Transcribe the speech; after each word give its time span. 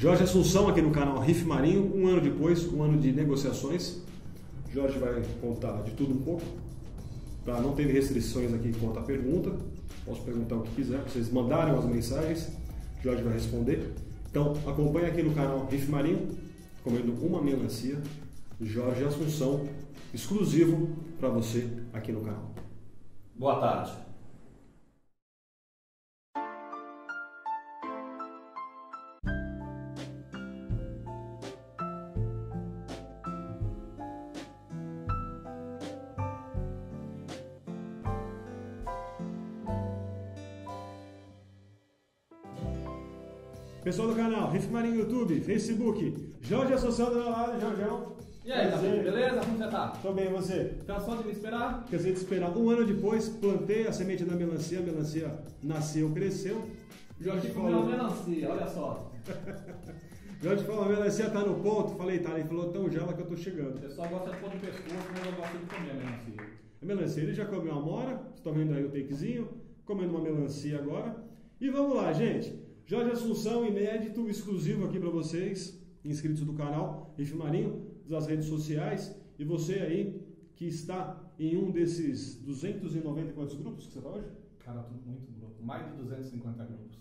Jorge 0.00 0.22
Assunção 0.22 0.68
aqui 0.68 0.80
no 0.80 0.92
canal 0.92 1.18
Riff 1.18 1.44
Marinho, 1.44 1.92
um 1.92 2.06
ano 2.06 2.20
depois, 2.20 2.72
um 2.72 2.84
ano 2.84 3.00
de 3.00 3.10
negociações. 3.10 4.00
Jorge 4.72 4.96
vai 4.96 5.20
contar 5.40 5.82
de 5.82 5.90
tudo 5.90 6.14
um 6.14 6.18
pouco. 6.18 6.42
Tá? 7.44 7.60
Não 7.60 7.72
teve 7.72 7.92
restrições 7.94 8.54
aqui 8.54 8.72
quanto 8.78 9.00
à 9.00 9.02
pergunta. 9.02 9.50
Posso 10.04 10.22
perguntar 10.22 10.54
o 10.54 10.62
que 10.62 10.76
quiser. 10.76 11.00
Vocês 11.02 11.32
mandaram 11.32 11.76
as 11.76 11.84
mensagens, 11.84 12.48
Jorge 13.02 13.24
vai 13.24 13.32
responder. 13.32 13.92
Então 14.30 14.52
acompanhe 14.68 15.06
aqui 15.06 15.20
no 15.20 15.34
canal 15.34 15.66
Riff 15.68 15.90
Marinho, 15.90 16.28
comendo 16.84 17.12
uma 17.26 17.42
melancia, 17.42 17.98
Jorge 18.60 19.02
Assunção, 19.02 19.66
exclusivo 20.14 20.90
para 21.18 21.28
você 21.28 21.66
aqui 21.92 22.12
no 22.12 22.20
canal. 22.20 22.54
Boa 23.34 23.58
tarde. 23.58 24.07
Marinho 44.72 44.96
YouTube, 44.96 45.40
Facebook, 45.40 46.34
Jorge 46.42 46.72
Associado 46.74 47.18
na 47.18 47.28
live, 47.30 47.60
Jorgeão. 47.60 48.16
E 48.44 48.52
aí. 48.52 48.70
Davi, 48.70 48.88
beleza? 49.02 49.40
Como 49.40 49.58
você 49.58 49.68
tá? 49.68 49.88
Tô 50.02 50.12
bem, 50.12 50.26
e 50.26 50.32
você? 50.32 50.74
Cansou 50.86 51.16
de 51.18 51.24
me 51.24 51.32
esperar? 51.32 51.84
Cansei 51.90 52.12
de 52.12 52.18
esperar. 52.18 52.56
Um 52.56 52.70
ano 52.70 52.86
depois, 52.86 53.28
plantei 53.28 53.86
a 53.86 53.92
semente 53.92 54.24
da 54.24 54.34
melancia, 54.34 54.78
a 54.78 54.82
melancia 54.82 55.30
nasceu, 55.62 56.10
cresceu. 56.10 56.62
Jorge 57.20 57.50
comeu 57.50 57.84
melancia, 57.84 58.48
olha 58.50 58.66
só. 58.66 59.12
Jorge 60.40 60.64
falou, 60.64 60.84
a 60.84 60.88
melancia 60.88 61.28
tá 61.30 61.40
no 61.40 61.56
ponto. 61.56 61.96
Falei, 61.96 62.20
tá. 62.20 62.38
Ele 62.38 62.48
falou, 62.48 62.70
tão 62.72 62.88
gela 62.88 63.12
que 63.12 63.20
eu 63.22 63.26
tô 63.26 63.34
O 63.34 63.36
chegando. 63.36 63.80
pessoal 63.80 64.08
gosta 64.08 64.30
de 64.30 64.36
pôr 64.38 64.54
no 64.54 64.60
pescoço, 64.60 65.08
mas 65.12 65.26
eu 65.26 65.32
gosto 65.32 65.58
de 65.58 65.66
comer 65.66 65.94
melancia. 65.94 66.58
A 66.80 66.86
melancia, 66.86 67.22
ele 67.24 67.34
já 67.34 67.44
comeu 67.44 67.72
uma 67.72 67.82
mora. 67.82 68.16
Vocês 68.18 68.36
estão 68.36 68.52
vendo 68.52 68.72
aí 68.72 68.84
o 68.84 68.88
takezinho. 68.88 69.48
Comendo 69.84 70.14
uma 70.14 70.20
melancia 70.22 70.78
agora. 70.78 71.16
E 71.60 71.68
vamos 71.68 71.96
lá, 71.96 72.12
gente. 72.12 72.56
Jorge 72.88 73.10
Assunção, 73.10 73.66
inédito, 73.66 74.30
exclusivo 74.30 74.86
aqui 74.86 74.98
para 74.98 75.10
vocês, 75.10 75.78
inscritos 76.02 76.42
do 76.42 76.54
canal 76.54 77.14
Riff 77.18 77.36
Marinho, 77.36 77.86
das 78.08 78.26
redes 78.26 78.46
sociais. 78.46 79.14
E 79.38 79.44
você 79.44 79.74
aí 79.74 80.26
que 80.56 80.64
está 80.64 81.22
em 81.38 81.54
um 81.58 81.70
desses 81.70 82.36
290 82.36 83.28
e 83.28 83.32
quantos 83.34 83.56
grupos 83.56 83.84
que 83.84 83.92
você 83.92 83.98
está 83.98 84.08
hoje? 84.10 84.28
Cara, 84.60 84.80
tudo 84.84 85.02
muito 85.06 85.30
grupo. 85.38 85.62
Mais 85.62 85.84
de 85.84 85.98
250 85.98 86.64
grupos. 86.64 86.98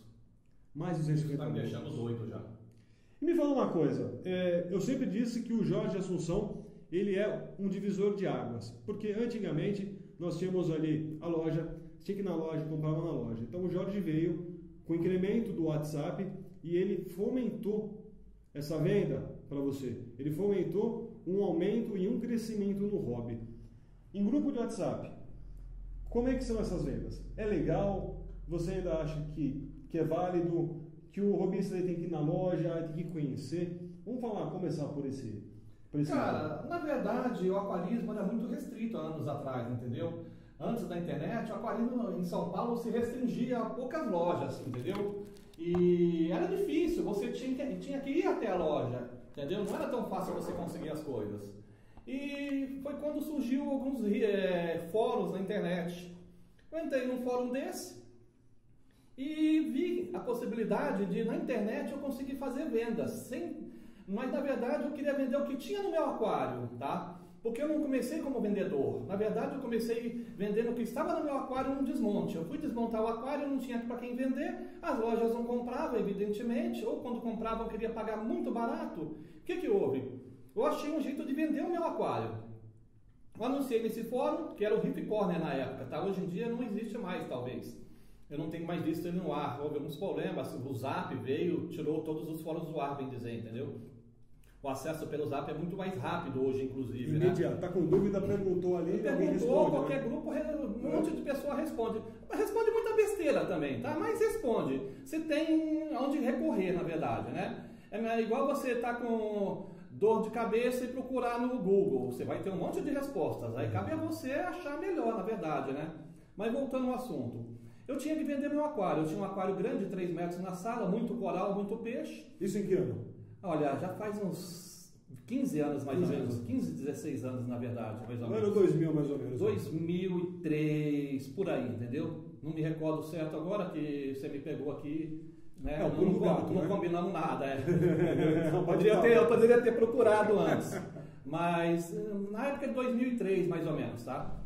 Mais 0.75 0.97
de 0.97 1.03
Isso 1.03 1.23
250 1.23 1.37
tá 1.37 1.49
grupos. 1.49 1.71
deixando 1.71 1.95
doido 1.95 2.27
já. 2.27 2.45
E 3.21 3.25
me 3.25 3.33
fala 3.33 3.53
uma 3.53 3.69
coisa, 3.69 4.19
é, 4.25 4.67
eu 4.69 4.81
sempre 4.81 5.05
disse 5.05 5.41
que 5.41 5.53
o 5.53 5.63
Jorge 5.63 5.95
Assunção 5.95 6.65
ele 6.91 7.15
é 7.15 7.55
um 7.57 7.69
divisor 7.69 8.13
de 8.13 8.27
águas, 8.27 8.71
porque 8.85 9.13
antigamente 9.13 9.89
nós 10.19 10.37
tínhamos 10.37 10.69
ali 10.69 11.17
a 11.21 11.27
loja, 11.27 11.77
tinha 12.03 12.15
que 12.15 12.21
ir 12.21 12.25
na 12.25 12.35
loja, 12.35 12.65
comprava 12.65 13.01
na 13.05 13.11
loja. 13.11 13.41
Então 13.41 13.63
o 13.63 13.69
Jorge 13.69 14.01
veio 14.01 14.46
com 14.87 14.93
o 14.93 14.95
incremento 14.95 15.51
do 15.51 15.65
WhatsApp 15.65 16.25
e 16.63 16.75
ele 16.75 17.03
fomentou 17.09 18.05
essa 18.53 18.77
venda 18.77 19.35
para 19.49 19.59
você. 19.59 20.01
Ele 20.17 20.31
fomentou 20.31 21.21
um 21.27 21.43
aumento 21.43 21.97
e 21.97 22.07
um 22.07 22.19
crescimento 22.19 22.83
no 22.83 22.97
hobby. 22.97 23.37
Em 24.13 24.25
grupo 24.25 24.51
de 24.51 24.59
WhatsApp, 24.59 25.11
como 26.09 26.29
é 26.29 26.35
que 26.35 26.43
são 26.43 26.59
essas 26.59 26.83
vendas? 26.83 27.21
É 27.35 27.45
legal? 27.45 28.25
Você 28.47 28.71
ainda 28.71 28.93
acha 28.93 29.21
que, 29.35 29.69
que 29.89 29.99
é 29.99 30.03
válido? 30.05 30.87
Que 31.11 31.19
o 31.19 31.35
hobbyista 31.35 31.75
tem 31.75 31.95
que 31.95 32.05
ir 32.05 32.11
na 32.11 32.21
loja, 32.21 32.89
tem 32.95 33.05
que 33.05 33.11
conhecer? 33.11 33.99
Vamos 34.05 34.21
falar, 34.21 34.51
começar 34.51 34.85
por 34.87 35.05
esse, 35.05 35.43
por 35.91 35.99
esse 35.99 36.13
lado. 36.13 36.61
Cara, 36.61 36.67
na 36.67 36.79
verdade, 36.79 37.49
o 37.49 37.57
aquarismo 37.57 38.13
era 38.13 38.23
muito 38.23 38.47
restrito 38.47 38.97
há 38.97 39.01
anos 39.01 39.27
atrás, 39.27 39.69
entendeu? 39.69 40.25
Antes 40.59 40.87
da 40.87 40.97
internet, 40.97 41.51
o 41.51 41.55
aquarismo 41.55 42.11
em 42.17 42.23
São 42.23 42.49
Paulo 42.49 42.77
se 42.77 42.89
restringia 42.89 43.59
a 43.59 43.69
poucas 43.69 44.09
lojas, 44.09 44.65
entendeu? 44.65 45.27
E 45.57 46.31
era 46.31 46.47
difícil, 46.47 47.03
você 47.03 47.31
tinha 47.31 47.53
que, 47.55 47.75
tinha 47.77 47.99
que 47.99 48.09
ir 48.09 48.27
até 48.27 48.47
a 48.47 48.55
loja, 48.55 49.09
entendeu? 49.31 49.63
Não 49.63 49.75
era 49.75 49.87
tão 49.87 50.05
fácil 50.05 50.33
você 50.33 50.51
conseguir 50.53 50.89
as 50.89 51.03
coisas. 51.03 51.53
E 52.07 52.79
foi 52.81 52.93
quando 52.95 53.21
surgiu 53.21 53.69
alguns 53.69 54.03
eh, 54.05 54.87
fóruns 54.91 55.31
na 55.31 55.39
internet. 55.39 56.15
Eu 56.71 56.79
entrei 56.79 57.05
num 57.05 57.21
fórum 57.21 57.51
desse 57.51 58.01
e 59.17 59.59
vi 59.59 60.11
a 60.13 60.19
possibilidade 60.19 61.05
de 61.05 61.23
na 61.23 61.35
internet 61.35 61.91
eu 61.91 61.97
conseguir 61.97 62.35
fazer 62.35 62.65
vendas 62.65 63.11
sem 63.11 63.67
mas 64.07 64.31
na 64.31 64.39
verdade 64.39 64.85
eu 64.85 64.91
queria 64.91 65.13
vender 65.13 65.35
o 65.35 65.45
que 65.45 65.57
tinha 65.57 65.83
no 65.83 65.91
meu 65.91 66.05
aquário, 66.05 66.69
tá? 66.79 67.16
Porque 67.41 67.61
eu 67.61 67.67
não 67.67 67.81
comecei 67.81 68.19
como 68.19 68.41
vendedor. 68.41 69.05
Na 69.05 69.15
verdade 69.15 69.55
eu 69.55 69.61
comecei 69.61 70.25
vendendo 70.35 70.71
o 70.71 70.73
que 70.75 70.81
estava 70.81 71.13
no 71.13 71.23
meu 71.23 71.37
aquário 71.37 71.75
num 71.75 71.83
desmonte. 71.83 72.35
Eu 72.35 72.45
fui 72.45 72.57
desmontar 72.57 73.01
o 73.01 73.07
aquário, 73.07 73.47
não 73.47 73.57
tinha 73.57 73.79
para 73.79 73.97
quem 73.97 74.15
vender, 74.15 74.77
as 74.81 74.99
lojas 74.99 75.33
não 75.33 75.43
compravam, 75.43 75.99
evidentemente, 75.99 76.83
ou 76.85 77.01
quando 77.01 77.21
compravam 77.21 77.67
queria 77.67 77.89
pagar 77.91 78.17
muito 78.17 78.51
barato. 78.51 79.01
O 79.01 79.43
que 79.45 79.57
que 79.57 79.69
houve? 79.69 80.11
Eu 80.55 80.65
achei 80.65 80.91
um 80.91 81.01
jeito 81.01 81.25
de 81.25 81.33
vender 81.33 81.61
o 81.61 81.69
meu 81.69 81.83
aquário. 81.83 82.47
Eu 83.37 83.45
anunciei 83.45 83.83
nesse 83.83 84.03
fórum, 84.05 84.55
que 84.55 84.65
era 84.65 84.75
o 84.75 84.85
Hip 84.85 85.05
Corner 85.05 85.39
na 85.39 85.53
época, 85.53 85.85
tá? 85.85 86.03
Hoje 86.03 86.21
em 86.21 86.27
dia 86.27 86.49
não 86.49 86.63
existe 86.63 86.97
mais, 86.97 87.27
talvez. 87.27 87.77
Eu 88.29 88.37
não 88.37 88.49
tenho 88.49 88.65
mais 88.65 88.83
visto 88.83 89.07
ele 89.07 89.17
no 89.17 89.31
ar. 89.31 89.61
Houve 89.61 89.75
alguns 89.75 89.95
problemas. 89.95 90.53
O 90.53 90.73
Zap 90.73 91.13
veio, 91.15 91.69
tirou 91.69 92.01
todos 92.01 92.27
os 92.27 92.41
fóruns 92.41 92.65
do 92.65 92.79
ar, 92.79 92.97
bem 92.97 93.07
dizer, 93.07 93.35
entendeu? 93.35 93.79
O 94.61 94.69
acesso 94.69 95.05
pelo 95.07 95.27
Zap 95.27 95.49
é 95.49 95.53
muito 95.53 95.77
mais 95.77 95.95
rápido 95.97 96.43
hoje, 96.43 96.63
inclusive. 96.63 97.11
Né? 97.11 97.27
Imediato. 97.27 97.57
Tá 97.57 97.69
com 97.69 97.85
dúvida, 97.85 98.19
perguntou 98.19 98.77
ali, 98.77 98.97
Perguntou, 98.99 99.27
responde. 99.29 99.71
qualquer 99.71 100.01
né? 100.01 100.09
grupo, 100.09 100.31
um 100.31 100.91
monte 100.91 101.11
de 101.11 101.21
pessoa 101.21 101.55
responde. 101.55 102.01
Mas 102.27 102.39
responde 102.39 102.71
muita 102.71 102.93
besteira 102.95 103.45
também, 103.45 103.81
tá? 103.81 103.95
Mas 103.99 104.19
responde. 104.19 104.81
Você 105.05 105.19
tem 105.21 105.95
onde 105.95 106.17
recorrer, 106.19 106.73
na 106.73 106.83
verdade, 106.83 107.31
né? 107.31 107.69
É 107.91 108.21
igual 108.21 108.47
você 108.47 108.75
tá 108.75 108.95
com 108.95 109.77
dor 109.91 110.23
de 110.23 110.31
cabeça 110.31 110.83
e 110.83 110.87
procurar 110.87 111.39
no 111.39 111.59
Google. 111.59 112.11
Você 112.11 112.25
vai 112.25 112.39
ter 112.39 112.49
um 112.49 112.57
monte 112.57 112.81
de 112.81 112.89
respostas. 112.89 113.55
Aí 113.55 113.69
cabe 113.69 113.91
a 113.91 113.95
você 113.95 114.31
achar 114.31 114.79
melhor, 114.79 115.17
na 115.17 115.23
verdade, 115.23 115.71
né? 115.71 115.91
Mas 116.35 116.51
voltando 116.51 116.87
ao 116.87 116.95
assunto. 116.95 117.45
Eu 117.87 117.97
tinha 117.97 118.15
que 118.15 118.23
vender 118.23 118.49
meu 118.49 118.65
aquário. 118.65 119.03
Eu 119.03 119.07
tinha 119.07 119.19
um 119.19 119.23
aquário 119.23 119.55
grande, 119.55 119.85
3 119.85 120.13
metros 120.13 120.41
na 120.41 120.51
sala, 120.51 120.89
muito 120.89 121.15
coral, 121.15 121.55
muito 121.55 121.77
peixe. 121.77 122.35
Isso 122.41 122.57
em 122.57 122.67
que 122.67 122.73
ano? 122.73 123.16
Olha, 123.43 123.77
já 123.77 123.89
faz 123.89 124.21
uns 124.21 124.93
15 125.25 125.59
anos 125.59 125.83
mais 125.83 125.99
15 125.99 126.11
ou 126.13 126.19
menos. 126.19 126.35
anos. 126.35 126.47
15, 126.47 126.71
16 126.73 127.25
anos, 127.25 127.47
na 127.47 127.57
verdade, 127.57 128.05
mais 128.07 128.21
ou 128.21 128.27
No 128.27 128.33
menos. 128.33 128.47
ano 128.49 128.55
2000, 128.55 128.93
mais 128.93 129.09
ou 129.11 129.17
menos. 129.17 129.39
2003, 129.39 131.27
por 131.29 131.49
aí, 131.49 131.67
entendeu? 131.69 132.23
Não 132.41 132.51
me 132.53 132.61
recordo 132.61 133.03
certo 133.03 133.35
agora 133.35 133.69
que 133.69 134.13
você 134.15 134.27
me 134.29 134.39
pegou 134.39 134.71
aqui. 134.71 135.23
Né? 135.59 135.79
É, 135.81 135.85
o 135.85 135.89
não, 135.89 135.95
pulo 135.95 136.13
do 136.13 136.19
não- 136.19 136.35
gato, 136.35 136.53
não 136.53 136.61
né? 136.61 136.67
combinamos 136.67 137.11
nada. 137.13 137.45
É. 137.45 137.57
Eu, 138.53 138.63
pode 138.63 138.65
poderia 138.65 139.01
ter, 139.01 139.17
eu 139.17 139.27
poderia 139.27 139.61
ter 139.61 139.71
procurado 139.73 140.39
antes. 140.39 140.79
Mas 141.25 141.93
na 142.31 142.47
época 142.47 142.67
de 142.67 142.73
2003, 142.75 143.47
mais 143.47 143.65
ou 143.67 143.73
menos, 143.73 144.03
tá? 144.03 144.39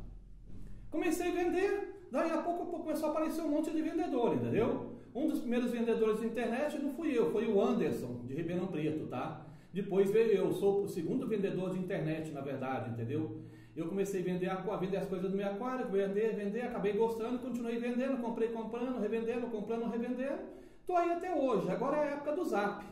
Comecei 0.90 1.32
a 1.32 1.36
vender, 1.44 2.08
daí 2.12 2.32
a 2.32 2.38
pouco 2.42 2.64
a 2.64 2.66
pouco 2.66 2.84
começou 2.86 3.10
a 3.10 3.12
aparecer 3.12 3.42
um 3.42 3.50
monte 3.50 3.72
de 3.72 3.82
vendedor, 3.82 4.36
entendeu? 4.36 4.91
Um 5.14 5.28
dos 5.28 5.40
primeiros 5.40 5.72
vendedores 5.72 6.20
da 6.20 6.26
internet 6.26 6.80
não 6.80 6.94
fui 6.94 7.18
eu, 7.18 7.32
foi 7.32 7.46
o 7.46 7.62
Anderson, 7.62 8.22
de 8.26 8.34
Ribeirão 8.34 8.68
Preto, 8.68 9.08
tá? 9.08 9.46
Depois 9.74 10.10
veio 10.10 10.32
eu, 10.32 10.52
sou 10.54 10.84
o 10.84 10.88
segundo 10.88 11.28
vendedor 11.28 11.72
de 11.72 11.80
internet, 11.80 12.32
na 12.32 12.40
verdade, 12.40 12.92
entendeu? 12.92 13.42
Eu 13.76 13.88
comecei 13.88 14.22
a 14.22 14.24
vender, 14.24 14.50
a 14.50 14.78
vender 14.78 14.98
as 14.98 15.08
coisas 15.08 15.30
do 15.30 15.36
meu 15.36 15.48
aquário, 15.48 15.90
vender, 15.90 16.36
vender, 16.36 16.62
acabei 16.62 16.94
gostando, 16.94 17.40
continuei 17.40 17.78
vendendo, 17.78 18.22
comprei 18.22 18.50
comprando, 18.50 19.00
revendendo, 19.00 19.48
comprando, 19.48 19.90
revendendo. 19.90 20.40
Tô 20.86 20.96
aí 20.96 21.12
até 21.12 21.34
hoje, 21.34 21.70
agora 21.70 21.98
é 21.98 22.00
a 22.02 22.14
época 22.14 22.36
do 22.36 22.46
Zap. 22.46 22.86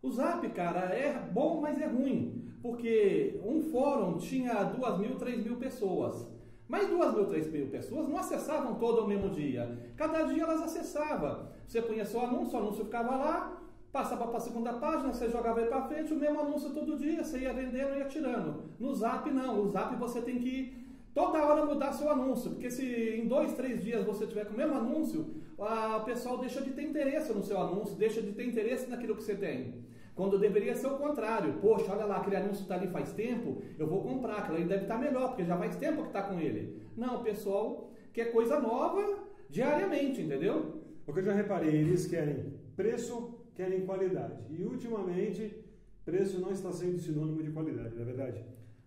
O 0.00 0.10
Zap, 0.10 0.48
cara, 0.50 0.92
é 0.94 1.12
bom, 1.32 1.60
mas 1.60 1.80
é 1.80 1.86
ruim, 1.86 2.50
porque 2.60 3.40
um 3.44 3.62
fórum 3.62 4.18
tinha 4.18 4.64
duas 4.64 4.98
mil, 4.98 5.16
três 5.16 5.44
mil 5.44 5.56
pessoas. 5.56 6.31
Mas 6.72 6.88
duas 6.88 7.14
mil, 7.14 7.26
três 7.26 7.52
mil 7.52 7.66
pessoas 7.66 8.08
não 8.08 8.16
acessavam 8.16 8.76
todo 8.76 9.02
ao 9.02 9.06
mesmo 9.06 9.28
dia. 9.28 9.78
Cada 9.94 10.22
dia 10.22 10.44
elas 10.44 10.62
acessavam. 10.62 11.50
Você 11.66 11.82
punha 11.82 12.02
seu 12.02 12.22
anúncio, 12.22 12.58
o 12.58 12.62
anúncio 12.62 12.84
ficava 12.86 13.14
lá, 13.14 13.62
passava 13.92 14.26
para 14.26 14.38
a 14.38 14.40
segunda 14.40 14.72
página, 14.72 15.12
você 15.12 15.28
jogava 15.28 15.60
ele 15.60 15.68
para 15.68 15.82
frente, 15.82 16.14
o 16.14 16.16
mesmo 16.16 16.40
anúncio 16.40 16.70
todo 16.70 16.96
dia, 16.96 17.22
você 17.22 17.40
ia 17.40 17.52
vendendo 17.52 17.94
e 17.94 17.98
ia 17.98 18.06
tirando. 18.06 18.70
No 18.80 18.94
Zap 18.94 19.30
não, 19.30 19.60
o 19.60 19.68
Zap 19.68 19.94
você 19.96 20.22
tem 20.22 20.38
que 20.38 20.74
toda 21.12 21.44
hora 21.44 21.66
mudar 21.66 21.92
seu 21.92 22.08
anúncio, 22.08 22.52
porque 22.52 22.70
se 22.70 23.20
em 23.20 23.28
dois, 23.28 23.52
três 23.52 23.84
dias 23.84 24.06
você 24.06 24.26
tiver 24.26 24.46
com 24.46 24.54
o 24.54 24.56
mesmo 24.56 24.74
anúncio, 24.74 25.26
o 25.58 26.04
pessoal 26.06 26.38
deixa 26.38 26.62
de 26.62 26.70
ter 26.70 26.84
interesse 26.84 27.34
no 27.34 27.44
seu 27.44 27.60
anúncio, 27.60 27.96
deixa 27.96 28.22
de 28.22 28.32
ter 28.32 28.46
interesse 28.46 28.88
naquilo 28.88 29.14
que 29.14 29.22
você 29.22 29.34
tem. 29.34 29.74
Quando 30.14 30.38
deveria 30.38 30.74
ser 30.74 30.88
o 30.88 30.98
contrário. 30.98 31.54
Poxa, 31.54 31.92
olha 31.92 32.04
lá, 32.04 32.18
aquele 32.18 32.36
anúncio 32.36 32.62
está 32.62 32.74
ali 32.74 32.88
faz 32.88 33.12
tempo, 33.12 33.62
eu 33.78 33.86
vou 33.86 34.02
comprar, 34.02 34.38
aquilo 34.38 34.56
ali 34.56 34.66
deve 34.66 34.82
estar 34.82 34.98
melhor, 34.98 35.28
porque 35.28 35.44
já 35.44 35.56
faz 35.56 35.76
tempo 35.76 36.02
que 36.02 36.08
está 36.08 36.22
com 36.22 36.38
ele. 36.38 36.82
Não, 36.96 37.20
o 37.20 37.24
pessoal 37.24 37.90
quer 38.12 38.26
coisa 38.26 38.60
nova 38.60 39.18
diariamente, 39.48 40.20
entendeu? 40.20 40.82
O 41.06 41.12
que 41.12 41.20
eu 41.20 41.24
já 41.24 41.32
reparei, 41.32 41.74
eles 41.74 42.06
querem 42.06 42.52
preço, 42.76 43.38
querem 43.54 43.86
qualidade. 43.86 44.38
E 44.50 44.62
ultimamente, 44.62 45.64
preço 46.04 46.40
não 46.40 46.50
está 46.50 46.70
sendo 46.72 46.98
sinônimo 46.98 47.42
de 47.42 47.50
qualidade, 47.50 47.94
não 47.94 48.02
é 48.02 48.04
verdade? 48.04 48.44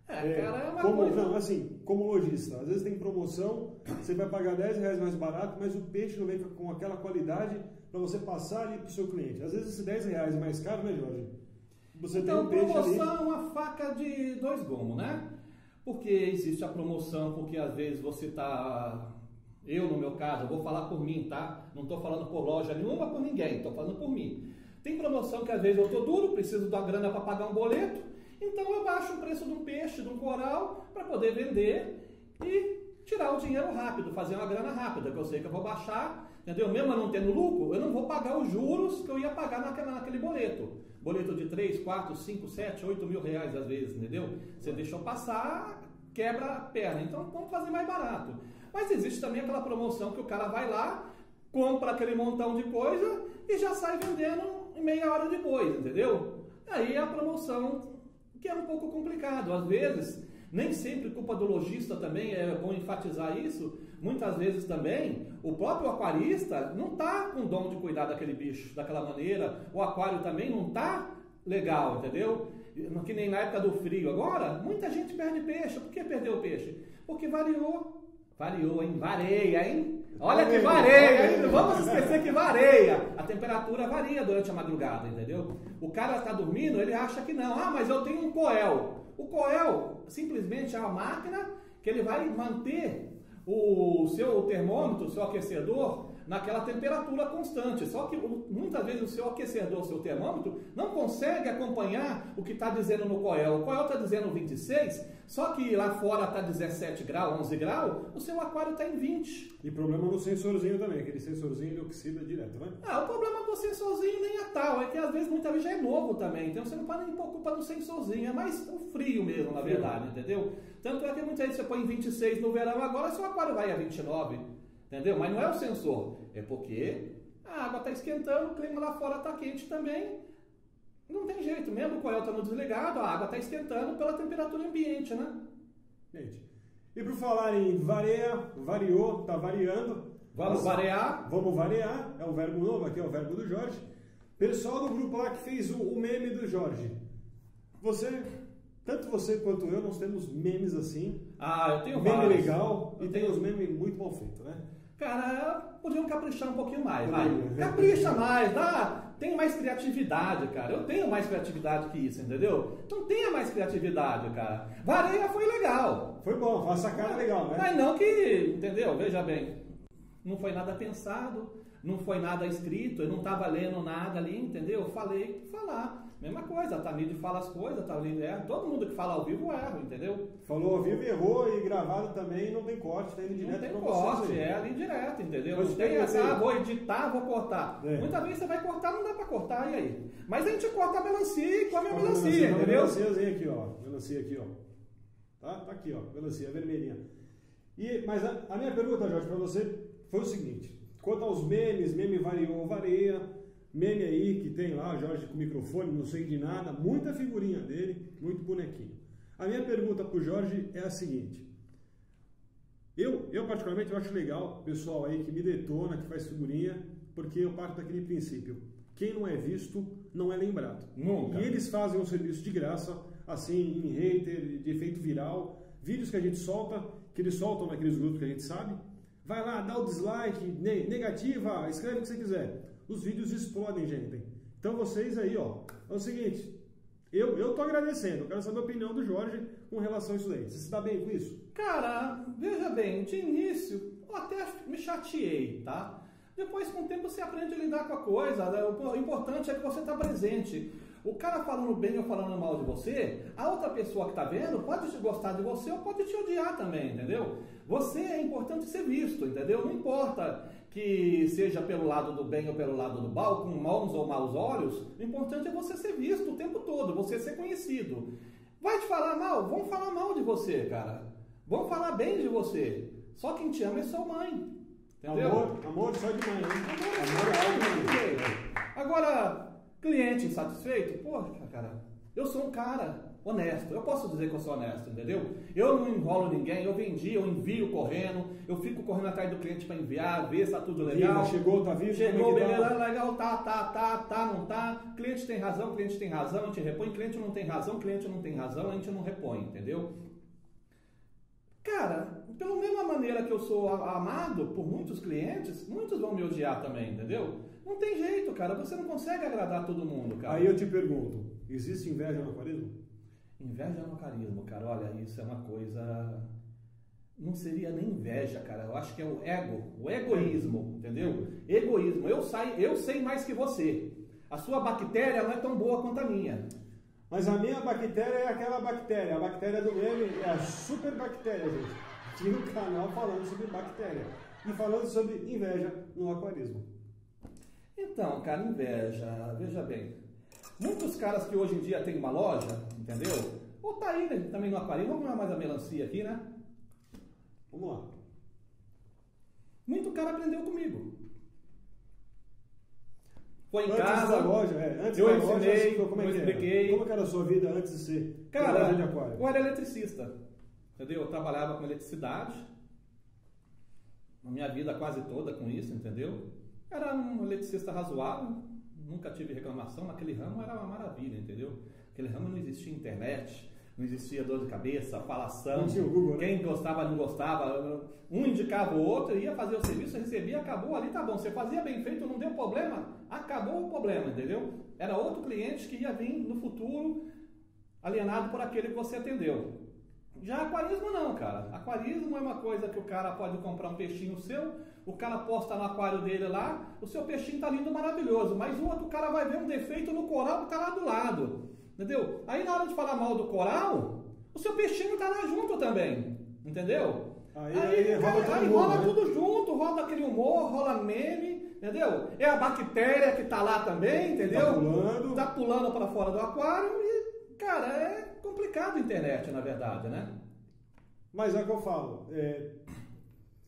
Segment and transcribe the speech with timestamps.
[0.08, 1.16] É, é, cara, é uma como, coisa...
[1.16, 5.56] Não, assim, como lojista, às vezes tem promoção, você vai pagar 10 reais mais barato,
[5.58, 7.60] mas o peixe não vem com aquela qualidade
[7.96, 9.42] para você passar ali para o seu cliente.
[9.42, 11.26] Às vezes esse 10 reais é mais caro, né, Jorge?
[11.96, 15.30] Você então, tem um promoção é uma faca de dois gomos, né?
[15.82, 19.12] Porque existe a promoção, porque às vezes você está
[19.64, 21.68] eu, no meu caso, eu vou falar por mim, tá?
[21.74, 24.52] Não estou falando por loja nenhuma, por ninguém, estou falando por mim.
[24.82, 28.00] Tem promoção que às vezes eu estou duro, preciso da grana para pagar um boleto,
[28.40, 32.10] então eu baixo o preço de um peixe, de um coral, para poder vender
[32.44, 35.62] e tirar o dinheiro rápido, fazer uma grana rápida, que eu sei que eu vou
[35.62, 36.68] baixar, entendeu?
[36.68, 39.60] Mesmo eu não tendo lucro, eu não vou pagar os juros que eu ia pagar
[39.60, 40.68] naquele, naquele boleto.
[41.02, 44.28] Boleto de 3, 4, 5, 7, 8 mil reais às vezes, entendeu?
[44.60, 45.82] Você deixou passar,
[46.14, 47.02] quebra a perna.
[47.02, 48.32] Então vamos fazer mais barato.
[48.72, 51.12] Mas existe também aquela promoção que o cara vai lá,
[51.50, 56.44] compra aquele montão de coisa e já sai vendendo em meia hora depois, entendeu?
[56.68, 57.96] Aí é a promoção
[58.40, 59.52] que é um pouco complicado.
[59.52, 60.22] Às vezes,
[60.56, 63.78] nem sempre culpa do lojista também, é bom enfatizar isso.
[64.00, 69.04] Muitas vezes também, o próprio aquarista não está com dom de cuidar daquele bicho daquela
[69.06, 71.10] maneira, o aquário também não está
[71.46, 72.52] legal, entendeu?
[73.04, 75.78] Que nem na época do frio agora, muita gente perde peixe.
[75.78, 76.74] Por que perdeu o peixe?
[77.06, 78.02] Porque variou
[78.38, 78.98] Variou, hein?
[78.98, 80.04] Vareia, hein?
[80.20, 81.42] Olha que vareia, hein?
[81.42, 83.14] Não vamos esquecer que vareia.
[83.16, 85.56] A temperatura varia durante a madrugada, entendeu?
[85.80, 87.58] O cara está dormindo, ele acha que não.
[87.58, 89.05] Ah, mas eu tenho um coel.
[89.16, 91.50] O coel simplesmente é uma máquina
[91.82, 93.12] que ele vai manter
[93.46, 97.86] o seu termômetro, o seu aquecedor, naquela temperatura constante.
[97.86, 102.52] Só que muitas vezes o seu aquecedor, o seu termômetro, não consegue acompanhar o que
[102.52, 103.60] está dizendo no coel.
[103.60, 108.20] O coel está dizendo 26, só que lá fora está 17 graus, 11 graus, o
[108.20, 109.58] seu aquário está em 20.
[109.64, 112.72] E problema no sensorzinho também, aquele sensorzinho ele oxida direto, né?
[112.84, 115.76] Ah, o problema do sensorzinho nem é tal, é que às vezes muitas vezes já
[115.76, 119.24] é novo também, então você não pode nem culpa do sensorzinho, é mais o frio
[119.24, 120.52] mesmo, na verdade, entendeu?
[120.82, 123.76] Tanto é que muitas vezes você põe 26 no verão agora, seu aquário vai a
[123.76, 124.38] 29.
[124.86, 125.18] Entendeu?
[125.18, 127.12] Mas não é o sensor, é porque
[127.44, 130.20] a água está esquentando, o clima lá fora está quente também.
[131.08, 135.14] Não tem jeito, mesmo o coel estando desligado, a água está esquentando pela temperatura ambiente,
[135.14, 135.40] né?
[136.12, 136.42] Gente,
[136.94, 140.16] e por falar em varia, variou, está variando.
[140.34, 141.28] Vamos variar?
[141.30, 143.78] Vamos variar, é o verbo novo aqui, é o verbo do Jorge.
[144.38, 146.90] Pessoal do grupo lá que fez o, o meme do Jorge.
[147.80, 148.22] Você
[148.86, 151.20] tanto você quanto eu, nós temos memes assim.
[151.38, 152.36] Ah, eu tenho Meme vários.
[152.36, 153.26] legal eu e tenho...
[153.26, 154.56] tem os memes muito mal feitos, né?
[154.96, 157.28] Cara, podiam caprichar um pouquinho mais, vai.
[157.58, 160.72] Capricha mais, dá, tem mais criatividade, cara.
[160.72, 162.78] Eu tenho mais criatividade que isso, entendeu?
[162.86, 164.70] Então tenha mais criatividade, cara.
[164.84, 166.20] Vareia foi legal.
[166.24, 167.56] Foi bom, faça a cara legal, né?
[167.58, 168.96] Mas não que, entendeu?
[168.96, 169.58] Veja bem,
[170.24, 174.80] não foi nada pensado, não foi nada escrito, eu não estava lendo nada ali, entendeu?
[174.80, 176.05] Eu falei falar.
[176.20, 178.44] Mesma coisa, a Tamide fala as coisas, a Tamide erra.
[178.46, 180.28] Todo mundo que fala ao vivo erra, entendeu?
[180.44, 183.68] Falou ao vivo e errou e gravado também não tem corte, tá indo direto Não
[183.68, 185.58] tem corte, é ali direto, entendeu?
[185.58, 187.82] Mas não tem essa, ah, vou editar, vou cortar.
[187.84, 187.98] É.
[187.98, 190.10] Muitas vezes você vai cortar, não dá pra cortar, e aí?
[190.26, 192.66] Mas a gente corta a melancia e come a melancia, melancia entendeu?
[192.66, 193.68] Melanciazinha aqui, ó.
[193.84, 195.46] Melancia aqui, ó.
[195.46, 195.60] Tá?
[195.60, 196.00] Tá aqui, ó.
[196.14, 196.96] Melancia vermelhinha.
[197.76, 199.80] E, mas a, a minha pergunta, Jorge, para você
[200.10, 200.74] foi o seguinte.
[201.02, 203.35] Quanto aos memes, meme variou, varia
[203.76, 208.08] Meme aí que tem lá, Jorge com microfone, não sei de nada, muita figurinha dele,
[208.18, 208.92] muito bonequinho.
[209.38, 211.46] A minha pergunta para o Jorge é a seguinte.
[212.96, 216.82] Eu, eu particularmente eu acho legal pessoal aí que me detona, que faz figurinha,
[217.14, 218.62] porque eu parto daquele princípio.
[218.94, 220.88] Quem não é visto não é lembrado.
[220.96, 221.38] Nunca.
[221.38, 226.16] E eles fazem um serviço de graça, assim, em hater, de efeito viral, vídeos que
[226.16, 228.74] a gente solta, que eles soltam naqueles grupos que a gente sabe.
[229.22, 230.46] Vai lá, dá o dislike,
[230.88, 234.22] negativa, escreve o que você quiser os vídeos explodem, gente.
[234.58, 236.54] Então vocês aí, ó, é o seguinte,
[237.12, 239.40] eu, eu tô agradecendo, eu quero saber a opinião do Jorge
[239.70, 240.44] com relação a isso daí.
[240.44, 241.40] Você está bem com isso?
[241.54, 246.02] Cara, veja bem, de início eu até me chateei, tá?
[246.36, 248.50] Depois, com o tempo, você aprende a lidar com a coisa.
[248.50, 248.62] Né?
[248.62, 250.70] O importante é que você está presente.
[251.02, 254.62] O cara falando bem ou falando mal de você, a outra pessoa que está vendo
[254.64, 257.38] pode gostar de você ou pode te odiar também, entendeu?
[257.66, 259.64] Você é importante ser visto, entendeu?
[259.64, 263.94] Não importa que seja pelo lado do bem ou pelo lado do mal, com mãos
[263.94, 268.18] ou maus olhos, o importante é você ser visto o tempo todo, você ser conhecido.
[268.60, 269.48] Vai te falar mal?
[269.48, 271.10] Vão falar mal de você, cara.
[271.46, 272.92] Vão falar bem de você.
[273.14, 274.54] Só quem te ama é sua mãe.
[275.02, 275.30] Entendeu?
[275.30, 276.48] Amor, amor só de mãe, né?
[276.82, 278.72] Amor, amor é de mãe.
[278.76, 281.02] Agora, cliente insatisfeito?
[281.02, 281.82] Porra, cara.
[282.14, 283.74] Eu sou um cara honesto.
[283.74, 285.34] Eu posso dizer que eu sou honesto, entendeu?
[285.54, 289.66] Eu não enrolo ninguém, eu vendi, eu envio correndo, eu fico correndo atrás do cliente
[289.66, 291.24] para enviar, ver se tá tudo legal.
[291.24, 291.92] Viva, chegou, tá vivo?
[291.92, 292.86] Chegou, é beleza, tá?
[292.86, 294.94] legal, tá, tá, tá, tá, não tá.
[294.96, 296.92] Cliente tem razão, cliente tem razão, a gente repõe.
[296.92, 299.92] Cliente não tem razão, cliente não tem razão, a gente não repõe, entendeu?
[301.64, 306.62] Cara, pela mesma maneira que eu sou amado por muitos clientes, muitos vão me odiar
[306.62, 307.40] também, entendeu?
[307.64, 308.54] Não tem jeito, cara.
[308.54, 310.34] Você não consegue agradar todo mundo, cara.
[310.34, 312.85] Aí eu te pergunto, existe inveja no aquarismo?
[313.40, 314.66] Inveja no carisma, cara.
[314.66, 316.22] Olha, isso é uma coisa.
[317.18, 318.64] Não seria nem inveja, cara.
[318.64, 321.26] Eu acho que é o ego, o egoísmo, entendeu?
[321.48, 322.08] Egoísmo.
[322.08, 323.92] Eu, sai, eu sei mais que você.
[324.30, 326.48] A sua bactéria não é tão boa quanto a minha.
[327.10, 331.70] Mas a minha bactéria é aquela bactéria, a bactéria do meme é a superbactéria, gente.
[332.16, 334.06] Tinha um canal falando sobre bactéria
[334.44, 336.64] e falando sobre inveja no aquarismo.
[337.78, 339.34] Então, cara, inveja.
[339.38, 340.05] Veja bem.
[340.58, 343.12] Muitos caras que hoje em dia tem uma loja, entendeu?
[343.62, 344.86] Ou tá aí né, também no aquário.
[344.86, 346.32] Vamos comer mais a melancia aqui, né?
[347.52, 347.84] Vamos lá.
[349.66, 350.94] Muito cara aprendeu comigo.
[353.50, 354.12] Foi em antes casa.
[354.12, 356.68] da loja, é, antes eu da ensinei, loja, como é eu que expliquei.
[356.68, 356.78] era?
[356.78, 359.14] Como era a sua vida antes de ser Cara, loja de aquário?
[359.18, 360.16] eu era eletricista.
[360.74, 361.02] Entendeu?
[361.02, 362.46] Eu trabalhava com eletricidade.
[364.24, 366.32] A minha vida quase toda com isso, entendeu?
[366.70, 368.42] Era um eletricista razoável,
[368.88, 369.86] nunca tive reclamação.
[369.86, 371.58] Naquele ramo era uma maravilha, entendeu?
[371.88, 375.66] Naquele ramo não existia internet, não existia dor de cabeça, falação.
[375.66, 376.26] Google, né?
[376.26, 377.90] Quem gostava, não gostava.
[378.10, 381.18] Um indicava o outro, ia fazer o serviço, recebia, acabou ali, tá bom.
[381.18, 384.54] Você fazia bem feito, não deu problema, acabou o problema, entendeu?
[384.78, 387.10] Era outro cliente que ia vir no futuro
[387.82, 389.66] alienado por aquele que você atendeu.
[390.22, 391.50] Já aquarismo não, cara.
[391.52, 394.54] Aquarismo é uma coisa que o cara pode comprar um peixinho seu,
[394.86, 398.66] o cara posta no aquário dele lá, o seu peixinho tá lindo, maravilhoso, mas o
[398.66, 401.50] outro cara vai ver um defeito no coral que tá lá do lado.
[401.74, 402.22] Entendeu?
[402.26, 406.16] Aí na hora de falar mal do coral, o seu peixinho tá lá junto também.
[406.44, 407.16] Entendeu?
[407.34, 408.84] Aí- aí rola todo aí mundo, rola né?
[408.86, 412.08] tudo junto, rola aquele humor, rola meme, entendeu?
[412.18, 414.40] É a bactéria que tá lá também, entendeu?
[414.46, 415.14] Tá pulando.
[415.16, 420.08] Tá pulando para fora do aquário e, cara, é complicado a internet, na verdade, né?
[421.12, 422.06] Mas é o que eu falo.
[422.12, 422.52] é,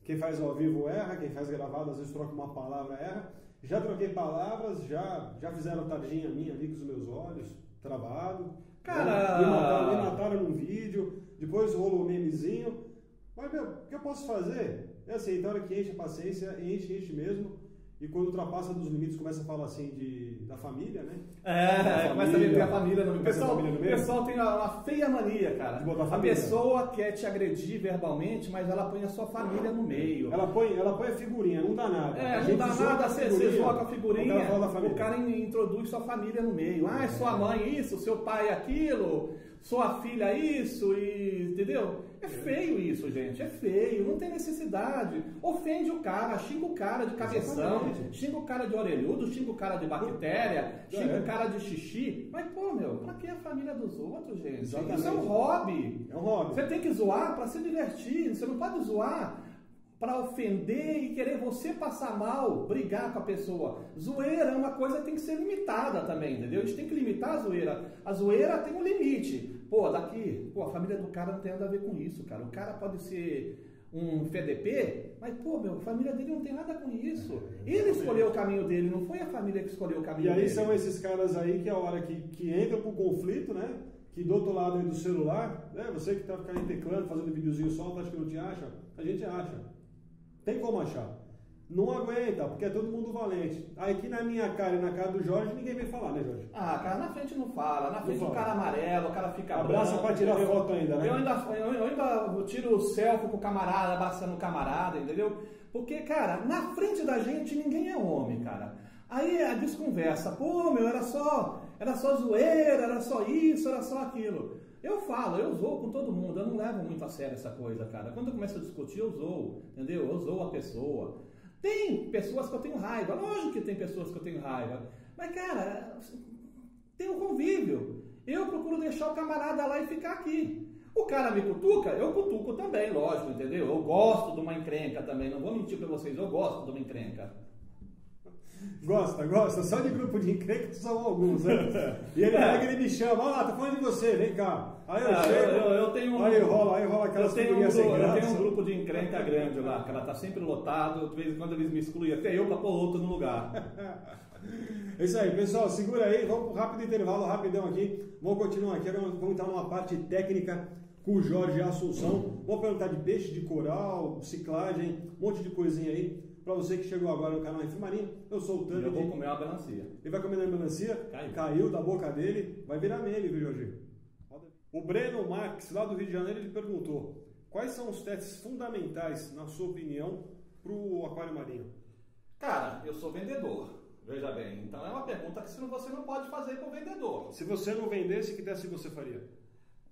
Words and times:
quem 0.08 0.16
faz 0.16 0.40
ao 0.40 0.54
vivo 0.54 0.88
erra, 0.88 1.16
quem 1.16 1.28
faz 1.28 1.50
gravado 1.50 1.90
às 1.90 1.98
vezes 1.98 2.10
troca 2.14 2.32
uma 2.32 2.48
palavra 2.54 2.94
erra. 2.94 3.30
Já 3.62 3.78
troquei 3.78 4.08
palavras, 4.08 4.82
já, 4.84 5.34
já 5.38 5.52
fizeram 5.52 5.86
tardinha 5.86 6.30
minha 6.30 6.54
ali 6.54 6.68
com 6.68 6.76
os 6.76 6.82
meus 6.82 7.06
olhos, 7.10 7.54
travado. 7.82 8.54
Cara- 8.82 9.38
Me 9.38 9.44
mataram, 9.44 9.90
me 9.90 10.02
mataram 10.02 10.42
num 10.44 10.54
vídeo, 10.54 11.22
depois 11.38 11.74
rolou 11.74 12.04
o 12.04 12.06
memezinho. 12.06 12.84
Mas, 13.36 13.52
meu, 13.52 13.64
o 13.64 13.86
que 13.86 13.94
eu 13.96 14.00
posso 14.00 14.26
fazer? 14.26 14.96
É 15.06 15.12
assim, 15.16 15.44
hora 15.44 15.60
que 15.60 15.78
enche 15.78 15.90
a 15.90 15.94
paciência, 15.94 16.56
enche, 16.58 16.96
enche 16.96 17.12
mesmo. 17.12 17.58
E 18.00 18.06
quando 18.06 18.26
ultrapassa 18.26 18.72
dos 18.72 18.86
limites, 18.86 19.16
começa 19.16 19.42
a 19.42 19.44
falar 19.44 19.64
assim 19.64 19.88
de, 19.90 20.36
da 20.46 20.56
família, 20.56 21.02
né? 21.02 21.14
É, 21.42 21.82
Da 21.82 22.08
começa 22.10 22.30
a 22.30 22.32
família. 22.32 22.48
meter 22.48 22.60
a 22.62 22.66
família 22.68 23.04
no 23.04 23.10
meio. 23.10 23.20
O 23.20 23.24
pessoal, 23.24 23.50
família 23.50 23.70
no 23.72 23.76
o 23.78 23.80
meio. 23.80 23.96
pessoal 23.96 24.24
tem 24.24 24.34
uma, 24.36 24.54
uma 24.54 24.68
feia 24.84 25.08
mania, 25.08 25.54
cara. 25.56 25.78
De 25.78 25.84
botar 25.84 26.02
a 26.02 26.06
a 26.06 26.08
família. 26.10 26.34
pessoa 26.36 26.86
quer 26.88 27.10
te 27.10 27.26
agredir 27.26 27.80
verbalmente, 27.80 28.50
mas 28.52 28.70
ela 28.70 28.84
põe 28.88 29.02
a 29.02 29.08
sua 29.08 29.26
família 29.26 29.72
no 29.72 29.82
meio. 29.82 30.32
Ela 30.32 30.46
põe, 30.46 30.76
ela 30.76 30.96
põe 30.96 31.08
a 31.08 31.12
figurinha, 31.12 31.60
não 31.60 31.74
dá 31.74 31.88
nada. 31.88 32.18
É, 32.20 32.40
não 32.44 32.56
dá 32.56 32.66
nada, 32.68 33.08
você, 33.08 33.28
você 33.30 33.58
com 33.58 33.68
a 33.68 33.84
figurinha, 33.86 34.34
o 34.36 34.94
cara 34.94 35.14
família. 35.16 35.44
introduz 35.46 35.88
sua 35.90 36.00
família 36.02 36.40
no 36.40 36.54
meio. 36.54 36.86
Ah, 36.86 37.02
é 37.02 37.08
sua 37.08 37.36
mãe 37.36 37.78
isso, 37.80 37.98
seu 37.98 38.18
pai 38.18 38.48
aquilo, 38.50 39.34
sua 39.62 40.00
filha 40.00 40.32
isso, 40.36 40.94
e 40.94 41.50
entendeu? 41.52 42.04
É 42.20 42.26
feio 42.26 42.80
isso, 42.80 43.08
gente, 43.10 43.40
é 43.40 43.46
feio, 43.46 44.04
não 44.04 44.18
tem 44.18 44.30
necessidade. 44.30 45.22
Ofende 45.40 45.90
o 45.90 46.00
cara, 46.00 46.36
xinga 46.38 46.66
o 46.66 46.74
cara 46.74 47.04
de 47.04 47.14
cabeção, 47.14 47.92
xinga 48.10 48.38
o 48.38 48.42
cara 48.42 48.66
de 48.66 48.74
orelhudo, 48.74 49.26
xinga 49.28 49.52
o 49.52 49.54
cara 49.54 49.76
de 49.76 49.86
bactéria, 49.86 50.86
Já 50.90 51.00
xinga 51.00 51.12
é. 51.12 51.20
o 51.20 51.24
cara 51.24 51.46
de 51.46 51.60
xixi. 51.60 52.28
Mas, 52.32 52.46
pô, 52.52 52.72
meu, 52.72 52.96
pra 52.98 53.14
que 53.14 53.28
a 53.28 53.36
família 53.36 53.74
dos 53.74 53.98
outros, 54.00 54.40
gente? 54.40 54.62
Exatamente. 54.62 54.98
Isso 54.98 55.08
é 55.08 55.12
um 55.12 55.26
hobby. 55.26 56.06
É 56.10 56.16
um 56.16 56.20
hobby. 56.20 56.54
Você 56.54 56.66
tem 56.66 56.80
que 56.80 56.92
zoar 56.92 57.36
para 57.36 57.46
se 57.46 57.62
divertir. 57.62 58.34
Você 58.34 58.46
não 58.46 58.58
pode 58.58 58.80
zoar 58.82 59.44
para 59.98 60.20
ofender 60.20 60.96
e 61.02 61.14
querer 61.14 61.38
você 61.38 61.72
passar 61.72 62.16
mal, 62.16 62.66
brigar 62.66 63.12
com 63.12 63.18
a 63.18 63.22
pessoa. 63.22 63.80
Zoeira 63.98 64.50
é 64.50 64.56
uma 64.56 64.72
coisa 64.72 64.98
que 64.98 65.04
tem 65.06 65.14
que 65.14 65.20
ser 65.20 65.36
limitada 65.36 66.02
também, 66.02 66.38
entendeu? 66.38 66.60
A 66.62 66.64
gente 66.64 66.76
tem 66.76 66.88
que 66.88 66.94
limitar 66.94 67.30
a 67.30 67.38
zoeira. 67.40 67.92
A 68.04 68.12
zoeira 68.12 68.58
tem 68.58 68.74
um 68.74 68.82
limite. 68.82 69.56
Pô, 69.68 69.90
daqui, 69.90 70.50
pô, 70.54 70.62
a 70.62 70.70
família 70.72 70.96
do 70.96 71.08
cara 71.08 71.32
não 71.32 71.40
tem 71.40 71.52
nada 71.52 71.64
a 71.64 71.68
ver 71.68 71.80
com 71.82 71.96
isso, 71.96 72.22
cara. 72.24 72.44
O 72.44 72.50
cara 72.50 72.74
pode 72.74 73.02
ser 73.02 73.64
um 73.92 74.22
FDP, 74.26 75.12
mas, 75.20 75.34
pô, 75.38 75.58
meu, 75.58 75.78
a 75.78 75.80
família 75.80 76.12
dele 76.12 76.30
não 76.30 76.42
tem 76.42 76.52
nada 76.52 76.74
com 76.74 76.90
isso. 76.90 77.42
Ele 77.66 77.90
escolheu 77.90 78.28
o 78.28 78.32
caminho 78.32 78.68
dele, 78.68 78.88
não 78.90 79.04
foi 79.04 79.18
a 79.18 79.26
família 79.26 79.62
que 79.62 79.70
escolheu 79.70 79.98
o 80.00 80.02
caminho 80.02 80.26
E 80.26 80.30
aí 80.30 80.36
dele. 80.36 80.48
são 80.48 80.72
esses 80.72 81.00
caras 81.00 81.36
aí 81.36 81.60
que 81.60 81.68
a 81.68 81.76
hora 81.76 82.02
que, 82.02 82.14
que 82.36 82.50
entra 82.50 82.76
pro 82.76 82.92
conflito, 82.92 83.52
né? 83.52 83.68
Que 84.12 84.22
do 84.22 84.34
outro 84.34 84.52
lado 84.52 84.78
aí 84.78 84.84
do 84.84 84.94
celular, 84.94 85.70
né? 85.74 85.90
Você 85.92 86.14
que 86.16 86.24
tá 86.24 86.36
ficando 86.36 86.66
teclando, 86.66 87.08
fazendo 87.08 87.32
videozinho 87.34 87.70
solto, 87.70 87.98
acha 88.00 88.10
que 88.10 88.16
não 88.16 88.28
te 88.28 88.38
acha? 88.38 88.68
A 88.96 89.02
gente 89.02 89.24
acha. 89.24 89.77
Tem 90.48 90.60
como 90.60 90.80
achar. 90.80 91.06
Não 91.68 91.90
aguenta, 91.90 92.44
porque 92.44 92.64
é 92.64 92.70
todo 92.70 92.90
mundo 92.90 93.12
valente. 93.12 93.70
Aí 93.76 93.92
aqui 93.92 94.08
na 94.08 94.22
minha 94.22 94.48
cara 94.54 94.76
e 94.76 94.78
na 94.78 94.92
cara 94.92 95.12
do 95.12 95.22
Jorge, 95.22 95.52
ninguém 95.52 95.74
vem 95.74 95.84
falar, 95.84 96.12
né, 96.12 96.22
Jorge? 96.24 96.48
Ah, 96.54 96.80
cara, 96.82 96.96
na 96.96 97.12
frente 97.12 97.34
não 97.34 97.50
fala, 97.50 97.90
na 97.90 98.00
frente 98.00 98.24
o 98.24 98.30
cara 98.30 98.52
amarelo, 98.52 99.10
o 99.10 99.12
cara 99.12 99.30
fica 99.32 99.56
Abraça 99.56 99.90
branco, 99.90 100.06
pra 100.06 100.16
tirar 100.16 100.36
entendeu? 100.36 100.54
foto 100.54 100.72
ainda, 100.72 100.96
né? 100.96 101.06
Eu 101.06 101.14
ainda, 101.16 101.46
eu, 101.50 101.74
eu 101.74 101.84
ainda 101.84 102.44
tiro 102.46 102.76
o 102.76 102.80
selfie 102.80 103.28
com 103.28 103.36
o 103.36 103.40
camarada, 103.40 103.92
abraçando 103.92 104.36
o 104.36 104.38
camarada, 104.38 104.96
entendeu? 104.96 105.36
Porque, 105.70 105.98
cara, 105.98 106.38
na 106.46 106.74
frente 106.74 107.04
da 107.04 107.18
gente 107.18 107.54
ninguém 107.54 107.90
é 107.90 107.96
homem, 107.98 108.40
cara. 108.40 108.74
Aí 109.06 109.42
a 109.42 109.52
desconversa, 109.52 110.32
pô, 110.32 110.70
meu, 110.70 110.88
era 110.88 111.02
só, 111.02 111.60
era 111.78 111.94
só 111.94 112.16
zoeira, 112.16 112.84
era 112.84 113.02
só 113.02 113.22
isso, 113.24 113.68
era 113.68 113.82
só 113.82 113.98
aquilo. 113.98 114.56
Eu 114.88 115.02
falo, 115.02 115.36
eu 115.36 115.52
zoo 115.54 115.80
com 115.80 115.90
todo 115.90 116.10
mundo, 116.10 116.40
eu 116.40 116.46
não 116.46 116.56
levo 116.56 116.82
muito 116.82 117.04
a 117.04 117.08
sério 117.08 117.34
essa 117.34 117.50
coisa, 117.50 117.84
cara. 117.84 118.10
Quando 118.10 118.28
eu 118.28 118.32
começo 118.32 118.56
a 118.56 118.60
discutir, 118.60 119.00
eu 119.00 119.10
zoo, 119.10 119.64
entendeu? 119.72 120.08
Eu 120.08 120.18
zoo 120.18 120.42
a 120.42 120.50
pessoa. 120.50 121.26
Tem 121.60 122.08
pessoas 122.10 122.48
que 122.48 122.54
eu 122.54 122.60
tenho 122.60 122.78
raiva, 122.78 123.14
lógico 123.14 123.52
que 123.52 123.60
tem 123.60 123.74
pessoas 123.74 124.10
que 124.10 124.16
eu 124.16 124.22
tenho 124.22 124.40
raiva. 124.40 124.90
Mas, 125.14 125.34
cara, 125.34 125.98
tem 126.96 127.10
um 127.10 127.20
convívio. 127.20 128.02
Eu 128.26 128.46
procuro 128.46 128.80
deixar 128.80 129.12
o 129.12 129.14
camarada 129.14 129.66
lá 129.66 129.78
e 129.78 129.86
ficar 129.86 130.12
aqui. 130.12 130.66
O 130.94 131.04
cara 131.04 131.32
me 131.32 131.42
cutuca, 131.42 131.90
eu 131.90 132.14
cutuco 132.14 132.54
também, 132.54 132.90
lógico, 132.90 133.30
entendeu? 133.30 133.66
Eu 133.66 133.82
gosto 133.82 134.34
de 134.34 134.40
uma 134.40 134.54
encrenca 134.54 135.02
também, 135.02 135.28
não 135.28 135.40
vou 135.40 135.54
mentir 135.54 135.76
pra 135.76 135.86
vocês, 135.86 136.16
eu 136.16 136.28
gosto 136.28 136.64
de 136.64 136.70
uma 136.70 136.80
encrenca. 136.80 137.30
Gosta, 138.84 139.26
gosta. 139.26 139.62
Só 139.62 139.80
de 139.80 139.90
grupo 139.90 140.18
de 140.18 140.30
encrenca 140.30 140.72
são 140.72 140.98
alguns, 140.98 141.44
né? 141.44 141.98
E 142.16 142.22
ele 142.22 142.30
pega 142.30 142.64
e 142.64 142.68
ele 142.68 142.82
me 142.84 142.88
chama, 142.88 143.22
ó 143.22 143.30
lá, 143.30 143.44
tô 143.44 143.56
falando 143.56 143.76
de 143.76 143.84
você, 143.84 144.16
vem 144.16 144.34
cá. 144.34 144.76
Aí 144.88 145.02
eu 145.02 145.10
Ah, 145.10 145.22
chego, 145.24 145.50
eu- 145.50 145.56
eu- 145.58 145.72
eu 145.74 145.90
tenho 145.90 146.14
um- 146.16 146.24
aí 146.24 146.40
rola, 146.40 146.76
aí 146.78 146.86
rola 146.86 147.04
Eu 147.04 147.10
aquelas 147.10 147.34
tenho, 147.34 147.58
um 147.58 147.70
sem 147.70 147.82
grupo, 147.82 147.96
eu 147.96 147.98
graça. 148.02 148.20
tenho 148.20 148.32
um 148.32 148.36
grupo 148.36 148.64
de 148.64 148.74
encrenca 148.74 149.20
grande 149.22 149.60
lá, 149.60 149.82
que 149.84 149.90
ela 149.90 150.00
tá 150.06 150.14
sempre 150.14 150.40
lotado, 150.40 151.10
de 151.10 151.16
vez 151.16 151.34
em 151.34 151.38
quando 151.38 151.52
eles 151.54 151.70
me 151.70 151.78
excluem, 151.80 152.14
até 152.14 152.38
eu 152.38 152.46
pra 152.46 152.56
pôr 152.56 152.68
outro 152.70 152.98
no 153.00 153.06
lugar. 153.10 153.52
É 154.98 155.04
isso 155.04 155.18
aí, 155.18 155.30
pessoal, 155.32 155.68
segura 155.68 156.06
aí, 156.06 156.24
vamos 156.24 156.52
um 156.52 156.54
rápido 156.54 156.84
intervalo, 156.84 157.26
rapidão 157.26 157.66
aqui. 157.66 158.02
Vamos 158.22 158.38
continuar 158.42 158.76
aqui, 158.76 158.88
agora 158.88 159.08
vamos 159.10 159.30
entrar 159.32 159.46
numa 159.46 159.68
parte 159.68 159.96
técnica 159.96 160.66
com 161.04 161.16
o 161.16 161.22
Jorge 161.22 161.60
Assunção. 161.60 162.42
Vou 162.46 162.58
perguntar 162.60 162.88
de 162.88 162.96
peixe, 162.96 163.32
de 163.32 163.42
coral, 163.42 164.18
ciclagem, 164.22 164.98
um 165.20 165.26
monte 165.26 165.42
de 165.42 165.50
coisinha 165.50 165.90
aí. 165.90 166.27
Para 166.48 166.54
você 166.54 166.78
que 166.78 166.84
chegou 166.84 167.12
agora 167.12 167.34
no 167.34 167.42
canal 167.42 167.62
Marinho, 167.78 168.08
eu 168.30 168.40
sou 168.40 168.62
o 168.62 168.66
Tânia. 168.66 168.86
Eu 168.86 168.90
vou 168.90 169.10
comer 169.10 169.26
uma 169.26 169.38
melancia. 169.38 169.86
Ele 170.00 170.10
vai 170.10 170.22
comer 170.22 170.36
uma 170.36 170.46
melancia? 170.46 170.96
Caiu. 171.12 171.32
Caiu 171.34 171.70
da 171.70 171.82
boca 171.82 172.10
dele, 172.10 172.64
vai 172.66 172.78
virar 172.78 173.00
meme, 173.00 173.28
viu, 173.28 173.40
Jorge? 173.52 173.74
O 174.72 174.80
Breno 174.80 175.28
Marques, 175.28 175.70
lá 175.70 175.84
do 175.84 175.94
Rio 175.94 176.06
de 176.06 176.12
Janeiro, 176.14 176.40
ele 176.40 176.48
perguntou: 176.48 177.22
quais 177.50 177.72
são 177.72 177.90
os 177.90 178.00
testes 178.00 178.40
fundamentais, 178.40 179.34
na 179.34 179.46
sua 179.46 179.68
opinião, 179.68 180.24
para 180.62 180.72
o 180.72 181.04
aquário 181.04 181.34
marinho? 181.34 181.70
Cara, 182.38 182.82
eu 182.86 182.94
sou 182.94 183.12
vendedor. 183.12 183.68
Veja 184.06 184.32
bem, 184.32 184.64
então 184.64 184.86
é 184.86 184.88
uma 184.88 185.02
pergunta 185.02 185.42
que 185.42 185.50
você 185.50 185.90
não 185.90 186.04
pode 186.04 186.30
fazer 186.30 186.56
para 186.56 186.68
o 186.68 186.70
vendedor. 186.70 187.30
Se 187.30 187.44
você 187.44 187.74
não 187.74 187.90
vendesse, 187.90 188.34
que 188.34 188.40
teste 188.40 188.68
você 188.68 188.88
faria? 188.88 189.22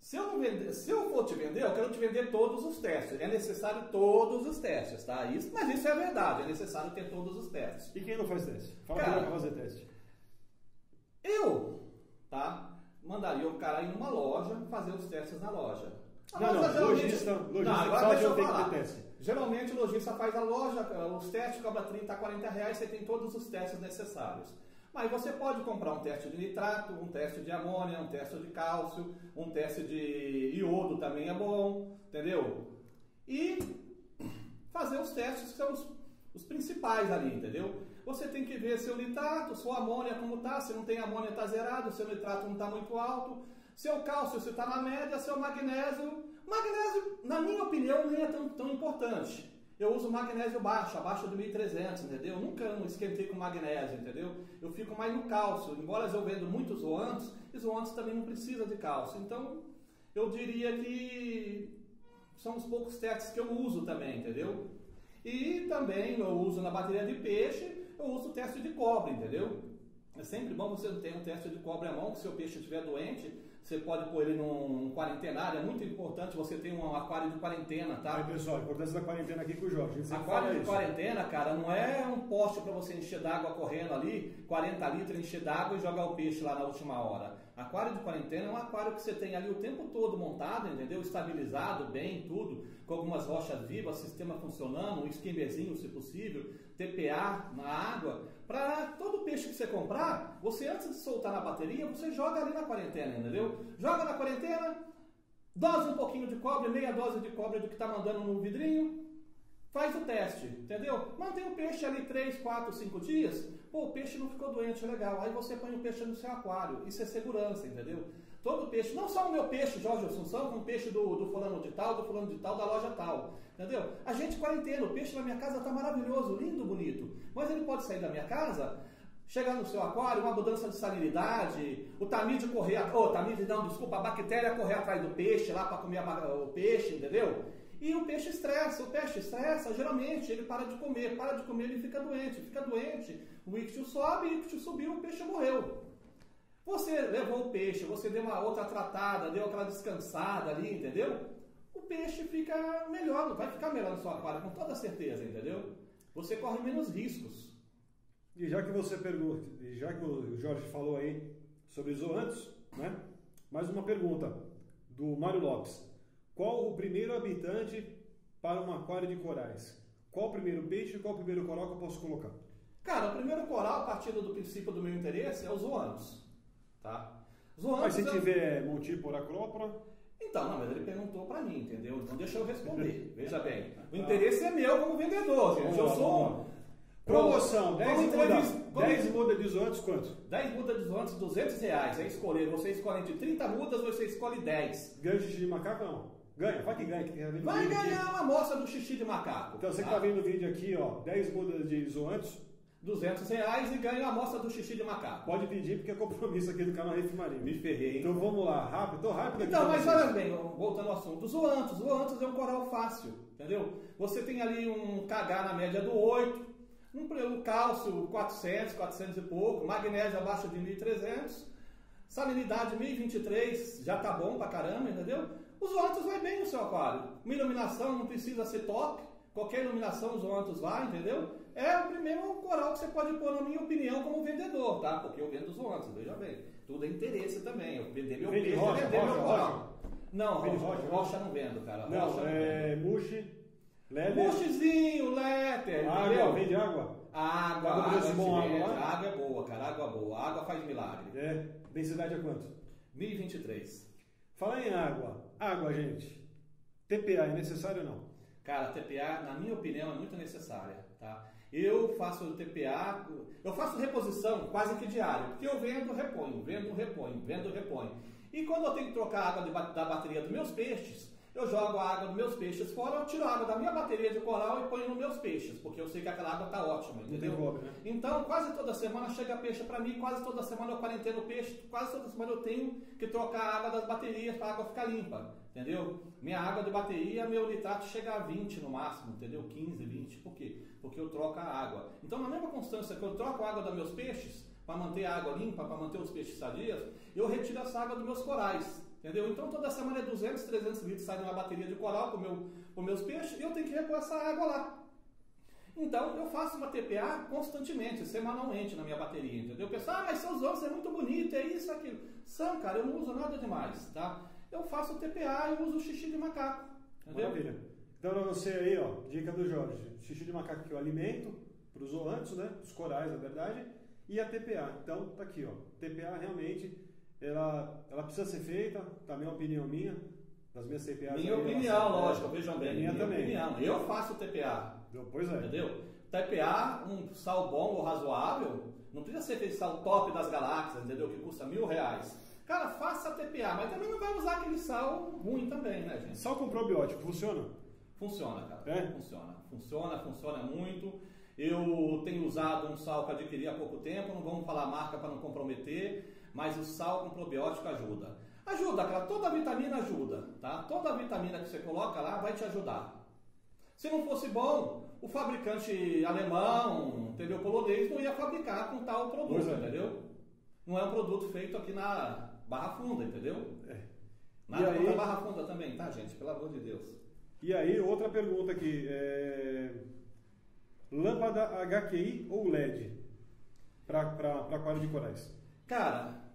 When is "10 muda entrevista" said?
187.79-188.59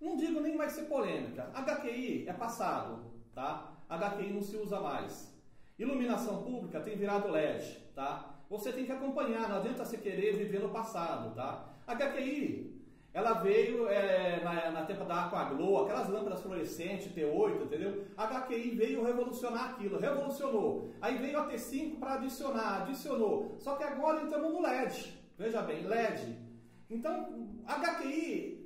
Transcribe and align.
não 0.00 0.16
digo 0.16 0.40
nem 0.40 0.56
vai 0.56 0.70
ser 0.70 0.84
polêmica. 0.84 1.50
HQI 1.54 2.28
é 2.28 2.32
passado, 2.32 3.00
tá? 3.34 3.72
HQI 3.88 4.32
não 4.32 4.42
se 4.42 4.56
usa 4.56 4.80
mais. 4.80 5.30
Iluminação 5.78 6.42
pública 6.42 6.80
tem 6.80 6.96
virado 6.96 7.28
LED, 7.28 7.78
tá? 7.94 8.36
Você 8.48 8.72
tem 8.72 8.84
que 8.84 8.92
acompanhar, 8.92 9.48
não 9.48 9.58
adianta 9.58 9.84
você 9.84 9.96
querer 9.96 10.36
viver 10.36 10.60
no 10.60 10.70
passado, 10.70 11.34
tá? 11.34 11.68
HQI, 11.86 12.80
ela 13.12 13.34
veio 13.34 13.88
é, 13.88 14.42
na, 14.42 14.70
na 14.70 14.84
tempo 14.84 15.04
da 15.04 15.26
Aquaglow, 15.26 15.82
aquelas 15.82 16.08
lâmpadas 16.08 16.42
fluorescentes, 16.42 17.12
T8, 17.12 17.64
entendeu? 17.64 18.06
HQI 18.16 18.70
veio 18.70 19.04
revolucionar 19.04 19.70
aquilo, 19.70 19.98
revolucionou. 19.98 20.92
Aí 21.00 21.18
veio 21.18 21.40
a 21.40 21.48
T5 21.48 21.98
para 21.98 22.14
adicionar, 22.14 22.82
adicionou. 22.82 23.56
Só 23.58 23.74
que 23.76 23.82
agora 23.82 24.22
entramos 24.22 24.52
no 24.52 24.62
LED. 24.62 25.18
Veja 25.36 25.60
bem, 25.62 25.82
LED. 25.86 26.38
Então, 26.88 27.48
HQI 27.66 28.59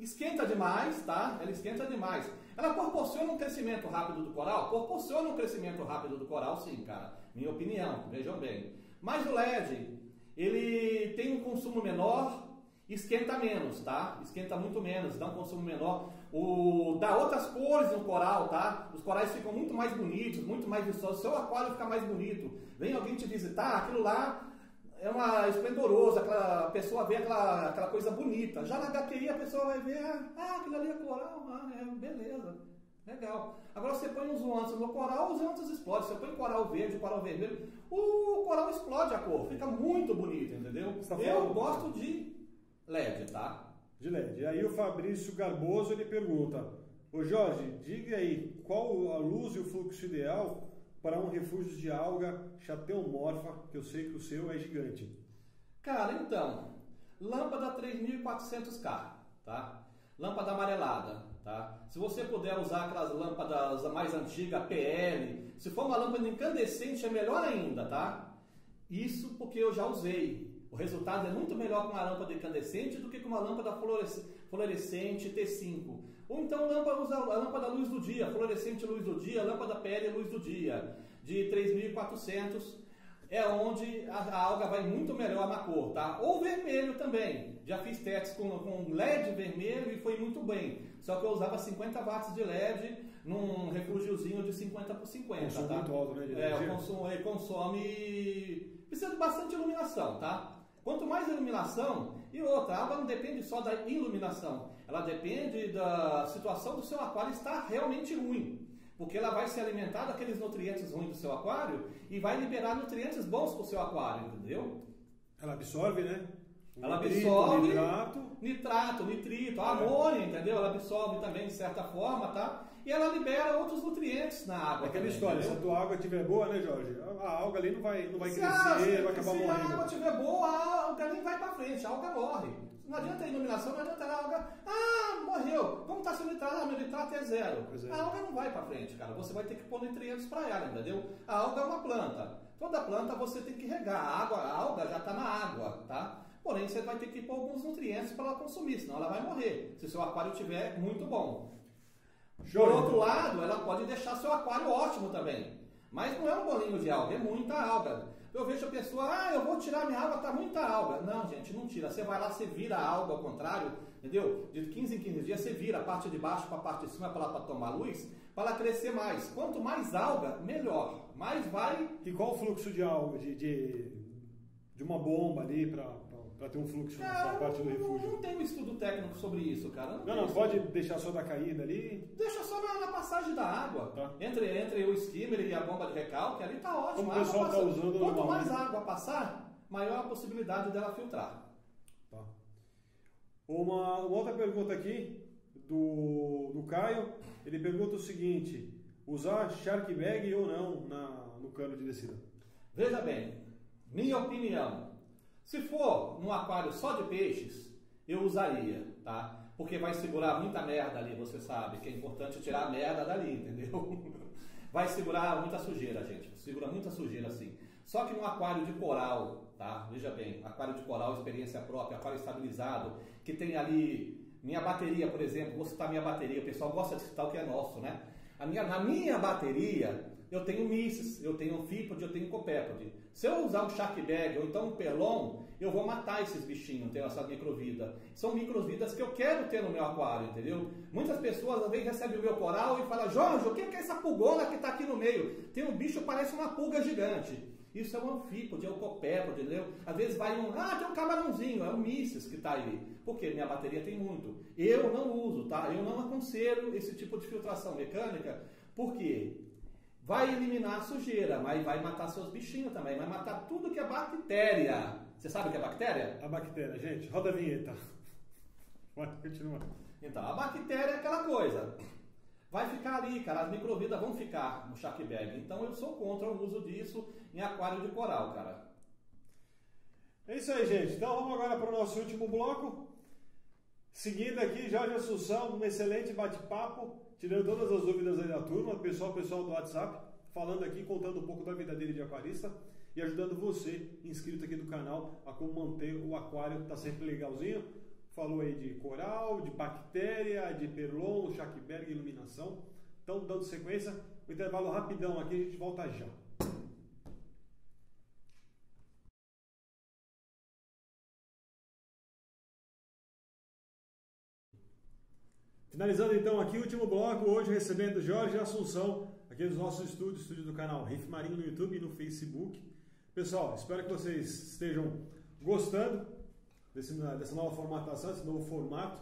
esquenta 0.00 0.46
demais, 0.46 1.02
tá? 1.02 1.38
Ela 1.40 1.50
esquenta 1.50 1.86
demais. 1.86 2.30
Ela 2.56 2.74
proporciona 2.74 3.32
um 3.32 3.38
crescimento 3.38 3.86
rápido 3.88 4.24
do 4.24 4.32
coral? 4.32 4.68
Proporciona 4.68 5.28
um 5.28 5.36
crescimento 5.36 5.82
rápido 5.82 6.16
do 6.16 6.26
coral, 6.26 6.58
sim, 6.58 6.84
cara. 6.86 7.18
Minha 7.34 7.50
opinião, 7.50 8.04
vejam 8.10 8.38
bem. 8.38 8.72
Mas 9.00 9.26
o 9.26 9.32
LED, 9.32 9.98
ele 10.36 11.14
tem 11.14 11.36
um 11.36 11.40
consumo 11.40 11.82
menor, 11.82 12.48
esquenta 12.88 13.38
menos, 13.38 13.80
tá? 13.80 14.18
Esquenta 14.22 14.56
muito 14.56 14.80
menos, 14.80 15.16
dá 15.16 15.26
um 15.26 15.34
consumo 15.34 15.62
menor. 15.62 16.12
O, 16.32 16.96
dá 17.00 17.16
outras 17.16 17.46
cores 17.46 17.90
no 17.92 18.04
coral, 18.04 18.48
tá? 18.48 18.90
Os 18.94 19.02
corais 19.02 19.32
ficam 19.32 19.52
muito 19.52 19.74
mais 19.74 19.92
bonitos, 19.92 20.44
muito 20.44 20.68
mais 20.68 20.84
vistosos. 20.84 21.22
Seu 21.22 21.36
aquário 21.36 21.72
fica 21.72 21.84
mais 21.86 22.02
bonito. 22.04 22.52
Vem 22.78 22.94
alguém 22.94 23.14
te 23.14 23.26
visitar, 23.26 23.78
aquilo 23.78 24.02
lá 24.02 24.49
é 25.00 25.08
uma 25.08 25.48
esplendoroso, 25.48 26.18
aquela 26.18 26.70
pessoa 26.70 27.04
vê 27.04 27.16
aquela, 27.16 27.70
aquela 27.70 27.88
coisa 27.88 28.10
bonita. 28.10 28.64
Já 28.64 28.78
na 28.78 28.90
HQI 28.90 29.28
a 29.30 29.38
pessoa 29.38 29.64
vai 29.66 29.80
ver, 29.80 29.98
ah, 29.98 30.28
ah, 30.36 30.56
aquilo 30.56 30.76
ali 30.76 30.90
é 30.90 30.94
coral, 30.94 31.46
ah, 31.48 31.70
é, 31.80 31.84
beleza, 31.84 32.58
legal. 33.06 33.60
Agora 33.74 33.94
você 33.94 34.10
põe 34.10 34.28
uns 34.28 34.40
zoantes 34.40 34.78
no 34.78 34.88
coral, 34.90 35.32
os 35.32 35.38
zoantes 35.38 35.70
explodem. 35.70 36.08
Você 36.08 36.14
põe 36.16 36.34
coral 36.36 36.68
verde, 36.68 36.98
coral 36.98 37.22
vermelho, 37.22 37.72
o 37.90 38.44
coral 38.44 38.68
explode 38.68 39.14
a 39.14 39.18
cor, 39.18 39.46
fica 39.46 39.66
muito 39.66 40.14
bonito, 40.14 40.54
entendeu? 40.54 40.92
Tá 41.08 41.16
Eu 41.16 41.54
gosto 41.54 41.92
de 41.92 42.36
LED, 42.86 43.32
tá? 43.32 43.72
De 43.98 44.10
LED. 44.10 44.40
E 44.40 44.46
aí 44.46 44.64
o 44.64 44.70
Fabrício 44.70 45.34
Garboso 45.34 45.92
ele 45.92 46.04
pergunta: 46.04 46.72
Ô 47.10 47.24
Jorge, 47.24 47.78
diga 47.84 48.16
aí 48.16 48.60
qual 48.64 49.12
a 49.12 49.18
luz 49.18 49.54
e 49.56 49.60
o 49.60 49.64
fluxo 49.64 50.04
ideal 50.04 50.69
para 51.02 51.18
um 51.18 51.30
refúgio 51.30 51.76
de 51.76 51.90
alga 51.90 52.50
chateomorfa, 52.60 53.68
que 53.70 53.76
eu 53.76 53.82
sei 53.82 54.10
que 54.10 54.16
o 54.16 54.20
seu 54.20 54.50
é 54.50 54.58
gigante. 54.58 55.18
Cara, 55.82 56.12
então, 56.22 56.74
lâmpada 57.20 57.74
3400K, 57.76 59.12
tá? 59.44 59.86
Lâmpada 60.18 60.52
amarelada, 60.52 61.24
tá? 61.42 61.86
Se 61.90 61.98
você 61.98 62.24
puder 62.24 62.58
usar 62.58 62.84
aquelas 62.84 63.12
lâmpadas 63.14 63.82
mais 63.92 64.12
antigas, 64.12 64.66
PL, 64.66 65.54
se 65.58 65.70
for 65.70 65.86
uma 65.86 65.96
lâmpada 65.96 66.28
incandescente 66.28 67.04
é 67.06 67.10
melhor 67.10 67.42
ainda, 67.42 67.86
tá? 67.86 68.36
Isso 68.90 69.36
porque 69.38 69.58
eu 69.58 69.72
já 69.72 69.86
usei. 69.86 70.50
O 70.70 70.76
resultado 70.76 71.26
é 71.26 71.30
muito 71.30 71.54
melhor 71.56 71.86
com 71.86 71.92
uma 71.94 72.02
lâmpada 72.10 72.32
incandescente 72.32 72.98
do 72.98 73.08
que 73.08 73.20
com 73.20 73.28
uma 73.28 73.40
lâmpada 73.40 73.72
fluoresce- 73.76 74.24
fluorescente 74.50 75.30
T5. 75.30 76.04
Ou 76.30 76.38
então 76.38 76.68
lâmpada, 76.68 77.16
a 77.16 77.36
lâmpada 77.36 77.66
luz 77.66 77.88
do 77.88 78.00
dia, 78.00 78.30
fluorescente 78.30 78.86
luz 78.86 79.04
do 79.04 79.18
dia, 79.18 79.42
lâmpada 79.42 79.74
PL 79.74 80.16
luz 80.16 80.30
do 80.30 80.38
dia, 80.38 80.96
de 81.24 81.50
3400 81.50 82.78
é 83.28 83.44
onde 83.48 84.08
a, 84.08 84.18
a 84.18 84.42
alga 84.44 84.66
vai 84.68 84.82
muito 84.84 85.12
melhor 85.12 85.48
na 85.48 85.58
cor, 85.58 85.90
tá? 85.92 86.20
Ou 86.20 86.40
vermelho 86.40 86.96
também. 86.96 87.58
Já 87.66 87.78
fiz 87.78 87.98
testes 87.98 88.36
com, 88.36 88.48
com 88.60 88.92
LED 88.92 89.32
vermelho 89.32 89.90
e 89.90 89.98
foi 89.98 90.18
muito 90.18 90.40
bem. 90.40 90.82
Só 91.02 91.16
que 91.16 91.26
eu 91.26 91.30
usava 91.30 91.58
50 91.58 92.00
watts 92.00 92.32
de 92.32 92.44
LED 92.44 93.10
num 93.24 93.70
refúgiozinho 93.70 94.44
de 94.44 94.52
50 94.52 94.94
por 94.94 95.06
50, 95.08 95.44
Consumo 95.44 95.68
tá? 95.68 95.74
muito 95.74 95.94
alto, 95.94 96.14
né, 96.14 96.26
É, 96.40 97.12
ele 97.12 97.22
consome... 97.24 98.84
Precisa 98.88 99.10
de 99.10 99.16
bastante 99.16 99.54
iluminação, 99.54 100.18
tá? 100.18 100.58
Quanto 100.84 101.06
mais 101.06 101.28
iluminação, 101.28 102.14
e 102.32 102.40
outra, 102.40 102.76
a 102.76 102.84
água 102.84 102.96
não 102.98 103.06
depende 103.06 103.42
só 103.42 103.60
da 103.60 103.74
iluminação, 103.86 104.70
ela 104.90 105.02
depende 105.02 105.68
da 105.72 106.26
situação 106.26 106.74
do 106.76 106.82
seu 106.82 106.98
aquário 107.00 107.30
estar 107.30 107.66
realmente 107.68 108.12
ruim. 108.14 108.66
Porque 108.98 109.16
ela 109.16 109.30
vai 109.30 109.46
se 109.48 109.60
alimentar 109.60 110.04
daqueles 110.06 110.38
nutrientes 110.38 110.90
ruins 110.92 111.10
do 111.10 111.14
seu 111.14 111.32
aquário 111.32 111.88
e 112.10 112.18
vai 112.18 112.38
liberar 112.38 112.74
nutrientes 112.74 113.24
bons 113.24 113.52
para 113.52 113.62
o 113.62 113.64
seu 113.64 113.80
aquário, 113.80 114.26
entendeu? 114.26 114.82
Ela 115.40 115.52
absorve, 115.54 116.02
né? 116.02 116.26
O 116.76 116.84
Ela 116.84 116.96
absorve- 116.96 117.68
nitrato. 117.68 118.30
Nitrato, 118.42 119.04
nitrito, 119.04 119.60
amônia, 119.60 120.26
entendeu? 120.26 120.56
Ela 120.56 120.70
absorve 120.70 121.20
também 121.20 121.46
de 121.46 121.52
certa 121.52 121.84
forma, 121.84 122.28
tá? 122.28 122.68
E 122.84 122.90
ela 122.92 123.08
libera 123.12 123.56
outros 123.58 123.82
nutrientes 123.82 124.46
na 124.46 124.56
água. 124.56 124.86
Aquela 124.86 124.92
também, 124.92 125.08
história, 125.10 125.42
se 125.42 125.48
a 125.48 125.50
entendeu? 125.52 125.70
tua 125.70 125.80
água 125.82 125.94
estiver 125.96 126.24
boa, 126.24 126.46
né, 126.48 126.60
Jorge? 126.60 126.96
A 127.00 127.10
a 127.26 127.30
alga 127.40 127.58
ali 127.58 127.70
não 127.72 127.82
vai, 127.82 128.06
não 128.08 128.18
vai 128.18 128.30
Se 128.30 128.40
crescer, 128.40 128.56
a- 128.56 128.78
se- 128.78 128.90
vai 129.02 129.12
acabar 129.12 129.22
se 129.22 129.30
a 129.30 129.34
morrendo. 129.34 129.72
água 129.72 129.84
estiver 129.84 130.16
boa, 130.16 130.48
a 130.48 130.82
alga 130.86 131.08
nem 131.12 131.22
vai 131.22 131.38
para 131.38 131.52
frente, 131.52 131.86
a 131.86 131.90
alga 131.90 132.08
morre. 132.10 132.50
Não 132.88 132.98
adianta 132.98 133.24
a 133.24 133.28
iluminação, 133.28 133.72
não 133.74 133.80
adianta 133.82 134.04
a 134.04 134.16
alga. 134.24 134.48
Ah, 134.66 135.20
morreu. 135.24 135.84
Como 135.86 135.98
está 136.00 136.14
seu 136.14 136.26
nitrato? 136.26 136.56
Ah, 136.56 136.66
meu 136.66 136.78
nitrato 136.78 137.14
é 137.14 137.22
zero. 137.22 137.66
Pois 137.68 137.84
é. 137.84 137.92
A 137.92 138.02
alga 138.02 138.18
não 138.22 138.32
vai 138.32 138.50
para 138.52 138.62
frente, 138.62 138.94
cara. 138.94 139.12
Você 139.14 139.32
vai 139.32 139.44
ter 139.44 139.54
que 139.56 139.64
pôr 139.64 139.82
nutrientes 139.84 140.26
para 140.26 140.48
ela, 140.48 140.66
entendeu? 140.66 141.04
A 141.28 141.36
alga 141.36 141.60
é 141.60 141.64
uma 141.64 141.78
planta. 141.80 142.38
Toda 142.58 142.80
planta 142.80 143.14
você 143.14 143.42
tem 143.42 143.54
que 143.54 143.66
regar. 143.66 144.02
A 144.04 144.22
água, 144.22 144.38
a 144.38 144.52
alga 144.56 144.86
já 144.88 144.96
está 144.98 145.12
na 145.12 145.22
água, 145.22 145.84
tá? 145.86 146.20
Porém, 146.42 146.66
você 146.66 146.80
vai 146.82 146.98
ter 146.98 147.08
que 147.08 147.22
pôr 147.22 147.34
alguns 147.34 147.62
nutrientes 147.62 148.12
para 148.12 148.24
ela 148.24 148.34
consumir, 148.36 148.80
senão 148.80 148.96
ela 148.96 149.08
vai 149.08 149.20
morrer. 149.22 149.76
Se 149.78 149.86
o 149.86 149.88
seu 149.88 150.02
aquário 150.02 150.32
estiver 150.32 150.78
muito 150.80 151.04
bom. 151.04 151.59
Por 152.52 152.68
outro 152.68 152.96
lado, 152.96 153.42
ela 153.42 153.58
pode 153.60 153.84
deixar 153.86 154.16
seu 154.16 154.32
aquário 154.32 154.68
ótimo 154.70 155.08
também. 155.10 155.58
Mas 155.90 156.18
não 156.18 156.28
é 156.28 156.36
um 156.36 156.46
bolinho 156.46 156.78
de 156.78 156.90
alga, 156.90 157.14
é 157.14 157.18
muita 157.18 157.60
alga. 157.60 158.08
Eu 158.32 158.46
vejo 158.46 158.66
a 158.66 158.70
pessoa, 158.70 159.08
ah, 159.10 159.34
eu 159.34 159.44
vou 159.44 159.58
tirar 159.58 159.86
minha 159.86 160.00
alga, 160.00 160.18
tá 160.18 160.32
muita 160.32 160.64
alga. 160.64 161.00
Não, 161.02 161.28
gente, 161.28 161.52
não 161.52 161.66
tira. 161.66 161.90
Você 161.90 162.04
vai 162.04 162.20
lá, 162.20 162.30
você 162.30 162.46
vira 162.46 162.76
a 162.76 162.88
alga 162.88 163.14
ao 163.14 163.18
contrário, 163.18 163.72
entendeu? 163.98 164.48
De 164.52 164.66
15 164.66 164.94
em 164.94 164.98
15 165.00 165.22
dias 165.22 165.40
você 165.40 165.52
vira 165.52 165.80
a 165.80 165.84
parte 165.84 166.08
de 166.08 166.16
baixo 166.16 166.46
para 166.46 166.58
a 166.58 166.60
parte 166.60 166.86
de 166.86 166.92
cima 166.92 167.08
para 167.08 167.28
para 167.28 167.40
tomar 167.40 167.70
luz, 167.70 168.08
para 168.34 168.50
ela 168.50 168.58
crescer 168.58 168.92
mais. 168.92 169.28
Quanto 169.30 169.60
mais 169.60 169.94
alga, 169.94 170.38
melhor. 170.38 171.08
Mais 171.16 171.44
vai. 171.48 171.88
E 172.04 172.12
qual 172.12 172.34
o 172.34 172.38
fluxo 172.38 172.72
de 172.72 172.82
alga, 172.82 173.18
de, 173.18 173.34
de, 173.34 173.92
de 174.76 174.84
uma 174.84 174.98
bomba 174.98 175.42
ali 175.42 175.66
para 175.66 175.84
para 176.40 176.48
ter 176.48 176.56
um 176.56 176.66
fluxo 176.66 176.98
nessa 176.98 177.34
parte 177.34 177.60
do 177.60 177.68
refúgio? 177.68 177.98
Não, 177.98 178.12
não 178.12 178.18
tem 178.18 178.34
um 178.34 178.40
estudo 178.40 178.74
técnico 178.76 179.14
sobre 179.18 179.40
isso, 179.40 179.68
cara. 179.70 179.98
Não, 179.98 180.06
não, 180.06 180.16
não 180.26 180.28
pode 180.32 180.58
deixar 180.58 180.98
só 180.98 181.10
da 181.10 181.22
caída 181.22 181.62
ali? 181.62 182.10
Deixa 182.16 182.42
só 182.42 182.62
na, 182.62 182.86
na 182.86 182.92
passagem 182.92 183.34
da 183.34 183.44
água. 183.44 183.92
Tá. 183.94 184.14
Entre, 184.18 184.58
entre 184.58 184.84
o 184.84 184.94
skimmer 184.94 185.38
e 185.40 185.52
a 185.52 185.60
bomba 185.60 185.88
de 185.88 185.92
recalque, 185.92 186.42
ali 186.42 186.58
tá 186.60 186.78
ótimo. 186.78 187.10
Como 187.10 187.10
o 187.10 187.24
pessoal 187.24 187.44
está 187.44 187.58
usando 187.58 187.98
Quanto 187.98 188.26
mais 188.26 188.50
água 188.50 188.80
passar, 188.80 189.54
maior 189.68 189.98
a 189.98 190.02
possibilidade 190.04 190.72
dela 190.72 190.94
filtrar. 190.94 191.52
Tá. 192.10 192.24
Uma, 193.46 193.98
uma 193.98 194.16
outra 194.16 194.32
pergunta 194.32 194.72
aqui 194.72 195.22
do, 195.68 196.52
do 196.54 196.62
Caio. 196.62 197.12
Ele 197.44 197.58
pergunta 197.58 197.96
o 197.96 198.00
seguinte: 198.00 198.82
usar 199.06 199.50
shark 199.50 199.92
bag 199.94 200.34
ou 200.34 200.46
não 200.46 200.88
na, 200.88 201.36
no 201.38 201.50
cano 201.50 201.76
de 201.76 201.84
descida? 201.84 202.14
Veja 202.74 203.02
bem, 203.02 203.34
minha 203.92 204.16
opinião, 204.16 204.89
se 205.50 205.62
for 205.62 206.20
num 206.22 206.32
aquário 206.32 206.72
só 206.72 206.92
de 206.92 207.08
peixes, 207.08 207.76
eu 208.06 208.22
usaria, 208.22 208.86
tá? 209.02 209.50
Porque 209.56 209.78
vai 209.78 209.92
segurar 209.92 210.38
muita 210.38 210.62
merda 210.62 211.00
ali, 211.00 211.16
você 211.16 211.40
sabe 211.40 211.78
que 211.78 211.88
é 211.88 211.92
importante 211.92 212.40
tirar 212.40 212.66
a 212.66 212.70
merda 212.70 213.04
dali, 213.04 213.32
entendeu? 213.42 214.00
Vai 214.72 214.86
segurar 214.86 215.40
muita 215.40 215.58
sujeira, 215.58 216.06
gente. 216.06 216.30
Segura 216.40 216.68
muita 216.68 216.88
sujeira 216.88 217.26
assim. 217.26 217.58
Só 217.84 218.04
que 218.04 218.14
num 218.14 218.24
aquário 218.24 218.64
de 218.64 218.74
coral, 218.74 219.52
tá? 219.58 219.88
Veja 219.90 220.10
bem, 220.10 220.40
aquário 220.44 220.74
de 220.74 220.82
coral, 220.82 221.14
experiência 221.14 221.60
própria, 221.62 221.98
aquário 221.98 222.20
estabilizado, 222.20 222.92
que 223.24 223.32
tem 223.32 223.56
ali 223.56 224.24
minha 224.44 224.60
bateria, 224.60 225.10
por 225.10 225.20
exemplo, 225.20 225.56
vou 225.56 225.66
citar 225.66 225.88
minha 225.88 226.00
bateria, 226.00 226.42
o 226.42 226.44
pessoal 226.44 226.70
gosta 226.70 226.94
de 226.94 227.02
citar 227.02 227.26
o 227.26 227.32
que 227.32 227.38
é 227.38 227.44
nosso, 227.44 227.80
né? 227.80 228.00
A 228.38 228.46
minha, 228.46 228.62
na 228.62 228.78
minha 228.78 229.18
bateria, 229.18 230.12
eu 230.30 230.44
tenho 230.44 230.68
Misses, 230.68 231.22
eu 231.22 231.34
tenho 231.34 231.62
Fipod, 231.62 232.00
eu 232.00 232.12
tenho 232.12 232.28
Copépode. 232.28 232.92
Se 233.12 233.26
eu 233.26 233.44
usar 233.44 233.64
um 233.64 233.70
Shark 233.70 234.00
Bag 234.02 234.38
ou 234.38 234.44
então 234.44 234.68
um 234.68 234.72
Pelon, 234.72 235.44
eu 235.60 235.70
vou 235.70 235.86
matar 235.86 236.22
esses 236.22 236.44
bichinhos, 236.44 236.92
ter 236.92 237.00
essa 237.00 237.26
microvida. 237.26 237.96
São 238.14 238.34
microvidas 238.34 238.94
que 238.94 239.02
eu 239.02 239.12
quero 239.12 239.48
ter 239.48 239.62
no 239.62 239.70
meu 239.70 239.84
aquário, 239.84 240.28
entendeu? 240.28 240.70
Muitas 240.92 241.18
pessoas 241.18 241.64
às 241.64 241.70
vezes 241.70 241.86
recebem 241.86 242.18
o 242.18 242.22
meu 242.22 242.36
coral 242.36 242.78
e 242.78 242.88
falam, 242.88 243.10
Jorge, 243.10 243.48
o 243.48 243.54
que 243.54 243.60
é 243.60 243.74
essa 243.74 243.96
pulgona 243.96 244.46
que 244.46 244.54
está 244.54 244.68
aqui 244.68 244.84
no 244.84 244.96
meio? 244.96 245.48
Tem 245.52 245.64
um 245.64 245.76
bicho 245.76 246.00
que 246.00 246.06
parece 246.06 246.34
uma 246.34 246.50
pulga 246.50 246.82
gigante. 246.82 247.50
Isso 247.74 247.96
é 247.96 248.00
um 248.00 248.14
anfípode, 248.14 248.66
é 248.66 248.70
um 248.70 248.78
copépode, 248.78 249.42
entendeu? 249.42 249.66
Às 249.86 249.96
vezes 249.96 250.16
vai 250.16 250.40
um, 250.40 250.50
ah, 250.58 250.76
tem 250.76 250.88
um 250.88 250.94
camarãozinho, 250.94 251.62
é 251.62 251.68
um 251.68 251.76
Misses 251.76 252.26
que 252.26 252.36
está 252.36 252.54
aí. 252.54 252.80
Porque 253.04 253.30
minha 253.30 253.46
bateria 253.46 253.82
tem 253.82 253.98
muito. 253.98 254.36
Eu 254.56 254.92
não 254.92 255.12
uso, 255.12 255.44
tá? 255.44 255.72
Eu 255.72 255.82
não 255.82 256.00
aconselho 256.00 256.74
esse 256.74 256.96
tipo 256.96 257.18
de 257.18 257.26
filtração 257.26 257.76
mecânica, 257.76 258.44
porque 258.74 259.49
vai 260.02 260.32
eliminar 260.32 260.78
a 260.78 260.82
sujeira, 260.82 261.38
mas 261.38 261.64
vai 261.64 261.82
matar 261.82 262.08
seus 262.08 262.28
bichinhos 262.28 262.72
também, 262.72 262.98
vai 262.98 263.06
matar 263.06 263.46
tudo 263.48 263.70
que 263.70 263.78
é 263.78 263.86
bactéria. 263.86 264.98
Você 265.16 265.28
sabe 265.28 265.48
o 265.48 265.50
que 265.52 265.58
é 265.58 265.60
bactéria? 265.60 266.18
A 266.22 266.28
bactéria, 266.28 266.78
gente, 266.78 267.08
roda 267.08 267.28
a 267.30 267.32
vinheta. 267.32 267.74
Pode 268.94 269.16
continuar. 269.22 269.60
Então, 270.02 270.26
a 270.26 270.32
bactéria 270.32 270.92
é 270.92 270.96
aquela 270.96 271.24
coisa. 271.24 271.76
Vai 272.50 272.68
ficar 272.68 272.96
ali, 272.96 273.20
cara, 273.20 273.42
as 273.42 273.50
microvidas 273.50 274.00
vão 274.00 274.16
ficar 274.16 274.68
no 274.68 274.76
shark 274.76 275.04
bag. 275.04 275.38
Então 275.38 275.62
eu 275.62 275.72
sou 275.72 275.96
contra 275.96 276.28
o 276.28 276.42
uso 276.42 276.62
disso 276.62 277.14
em 277.32 277.40
aquário 277.40 277.82
de 277.82 277.88
coral, 277.94 278.34
cara. 278.34 278.68
É 280.26 280.36
isso 280.36 280.52
aí, 280.52 280.66
gente. 280.66 280.94
Então 280.94 281.14
vamos 281.14 281.34
agora 281.34 281.56
para 281.56 281.68
o 281.68 281.72
nosso 281.72 282.00
último 282.00 282.26
bloco. 282.26 282.88
Seguindo 283.92 284.40
aqui, 284.40 284.68
Jorge 284.68 284.94
Assunção, 284.94 285.56
um 285.56 285.64
excelente 285.64 286.12
bate-papo 286.12 287.00
tirando 287.20 287.44
todas 287.44 287.70
as 287.70 287.82
dúvidas 287.82 288.18
aí 288.18 288.28
da 288.28 288.40
turma, 288.40 288.76
pessoal, 288.76 289.12
pessoal 289.12 289.44
do 289.44 289.50
WhatsApp, 289.50 290.00
falando 290.32 290.64
aqui, 290.64 290.82
contando 290.84 291.20
um 291.20 291.26
pouco 291.26 291.44
da 291.44 291.52
vida 291.52 291.74
dele 291.74 291.92
de 291.92 292.00
aquarista 292.00 292.50
e 292.96 293.02
ajudando 293.02 293.38
você, 293.38 293.90
inscrito 294.02 294.44
aqui 294.44 294.56
do 294.56 294.66
canal, 294.66 295.22
a 295.26 295.32
como 295.32 295.52
manter 295.52 295.94
o 295.94 296.16
aquário, 296.16 296.64
tá 296.64 296.76
sempre 296.76 297.04
legalzinho. 297.04 297.62
Falou 298.12 298.40
aí 298.40 298.54
de 298.54 298.70
coral, 298.80 299.42
de 299.42 299.50
bactéria, 299.50 300.52
de 300.52 300.66
perlon, 300.66 301.30
Schackberg, 301.32 301.92
iluminação. 301.92 302.58
Então, 303.04 303.24
dando 303.24 303.44
sequência, 303.44 303.94
um 304.28 304.32
intervalo 304.32 304.70
rapidão 304.70 305.20
aqui, 305.20 305.34
a 305.34 305.44
gente 305.44 305.56
volta 305.56 305.86
já. 305.88 306.06
Finalizando 315.70 316.16
então 316.16 316.40
aqui 316.40 316.58
o 316.58 316.62
último 316.62 316.84
bloco, 316.84 317.30
hoje 317.30 317.52
recebendo 317.52 318.00
Jorge 318.00 318.36
Assunção, 318.36 319.14
aqui 319.30 319.46
dos 319.46 319.56
nossos 319.56 319.88
estúdios, 319.88 320.22
estúdio 320.22 320.42
do 320.42 320.52
canal 320.52 320.84
Riff 320.84 321.08
Marinho 321.08 321.36
no 321.36 321.44
YouTube 321.44 321.76
e 321.76 321.80
no 321.80 321.90
Facebook. 321.90 322.60
Pessoal, 323.14 323.54
espero 323.54 323.84
que 323.84 323.88
vocês 323.88 324.50
estejam 324.54 325.06
gostando 325.40 326.08
desse, 326.74 326.94
dessa 326.94 327.36
nova 327.36 327.54
formatação, 327.54 328.10
desse 328.10 328.26
novo 328.26 328.44
formato. 328.48 329.00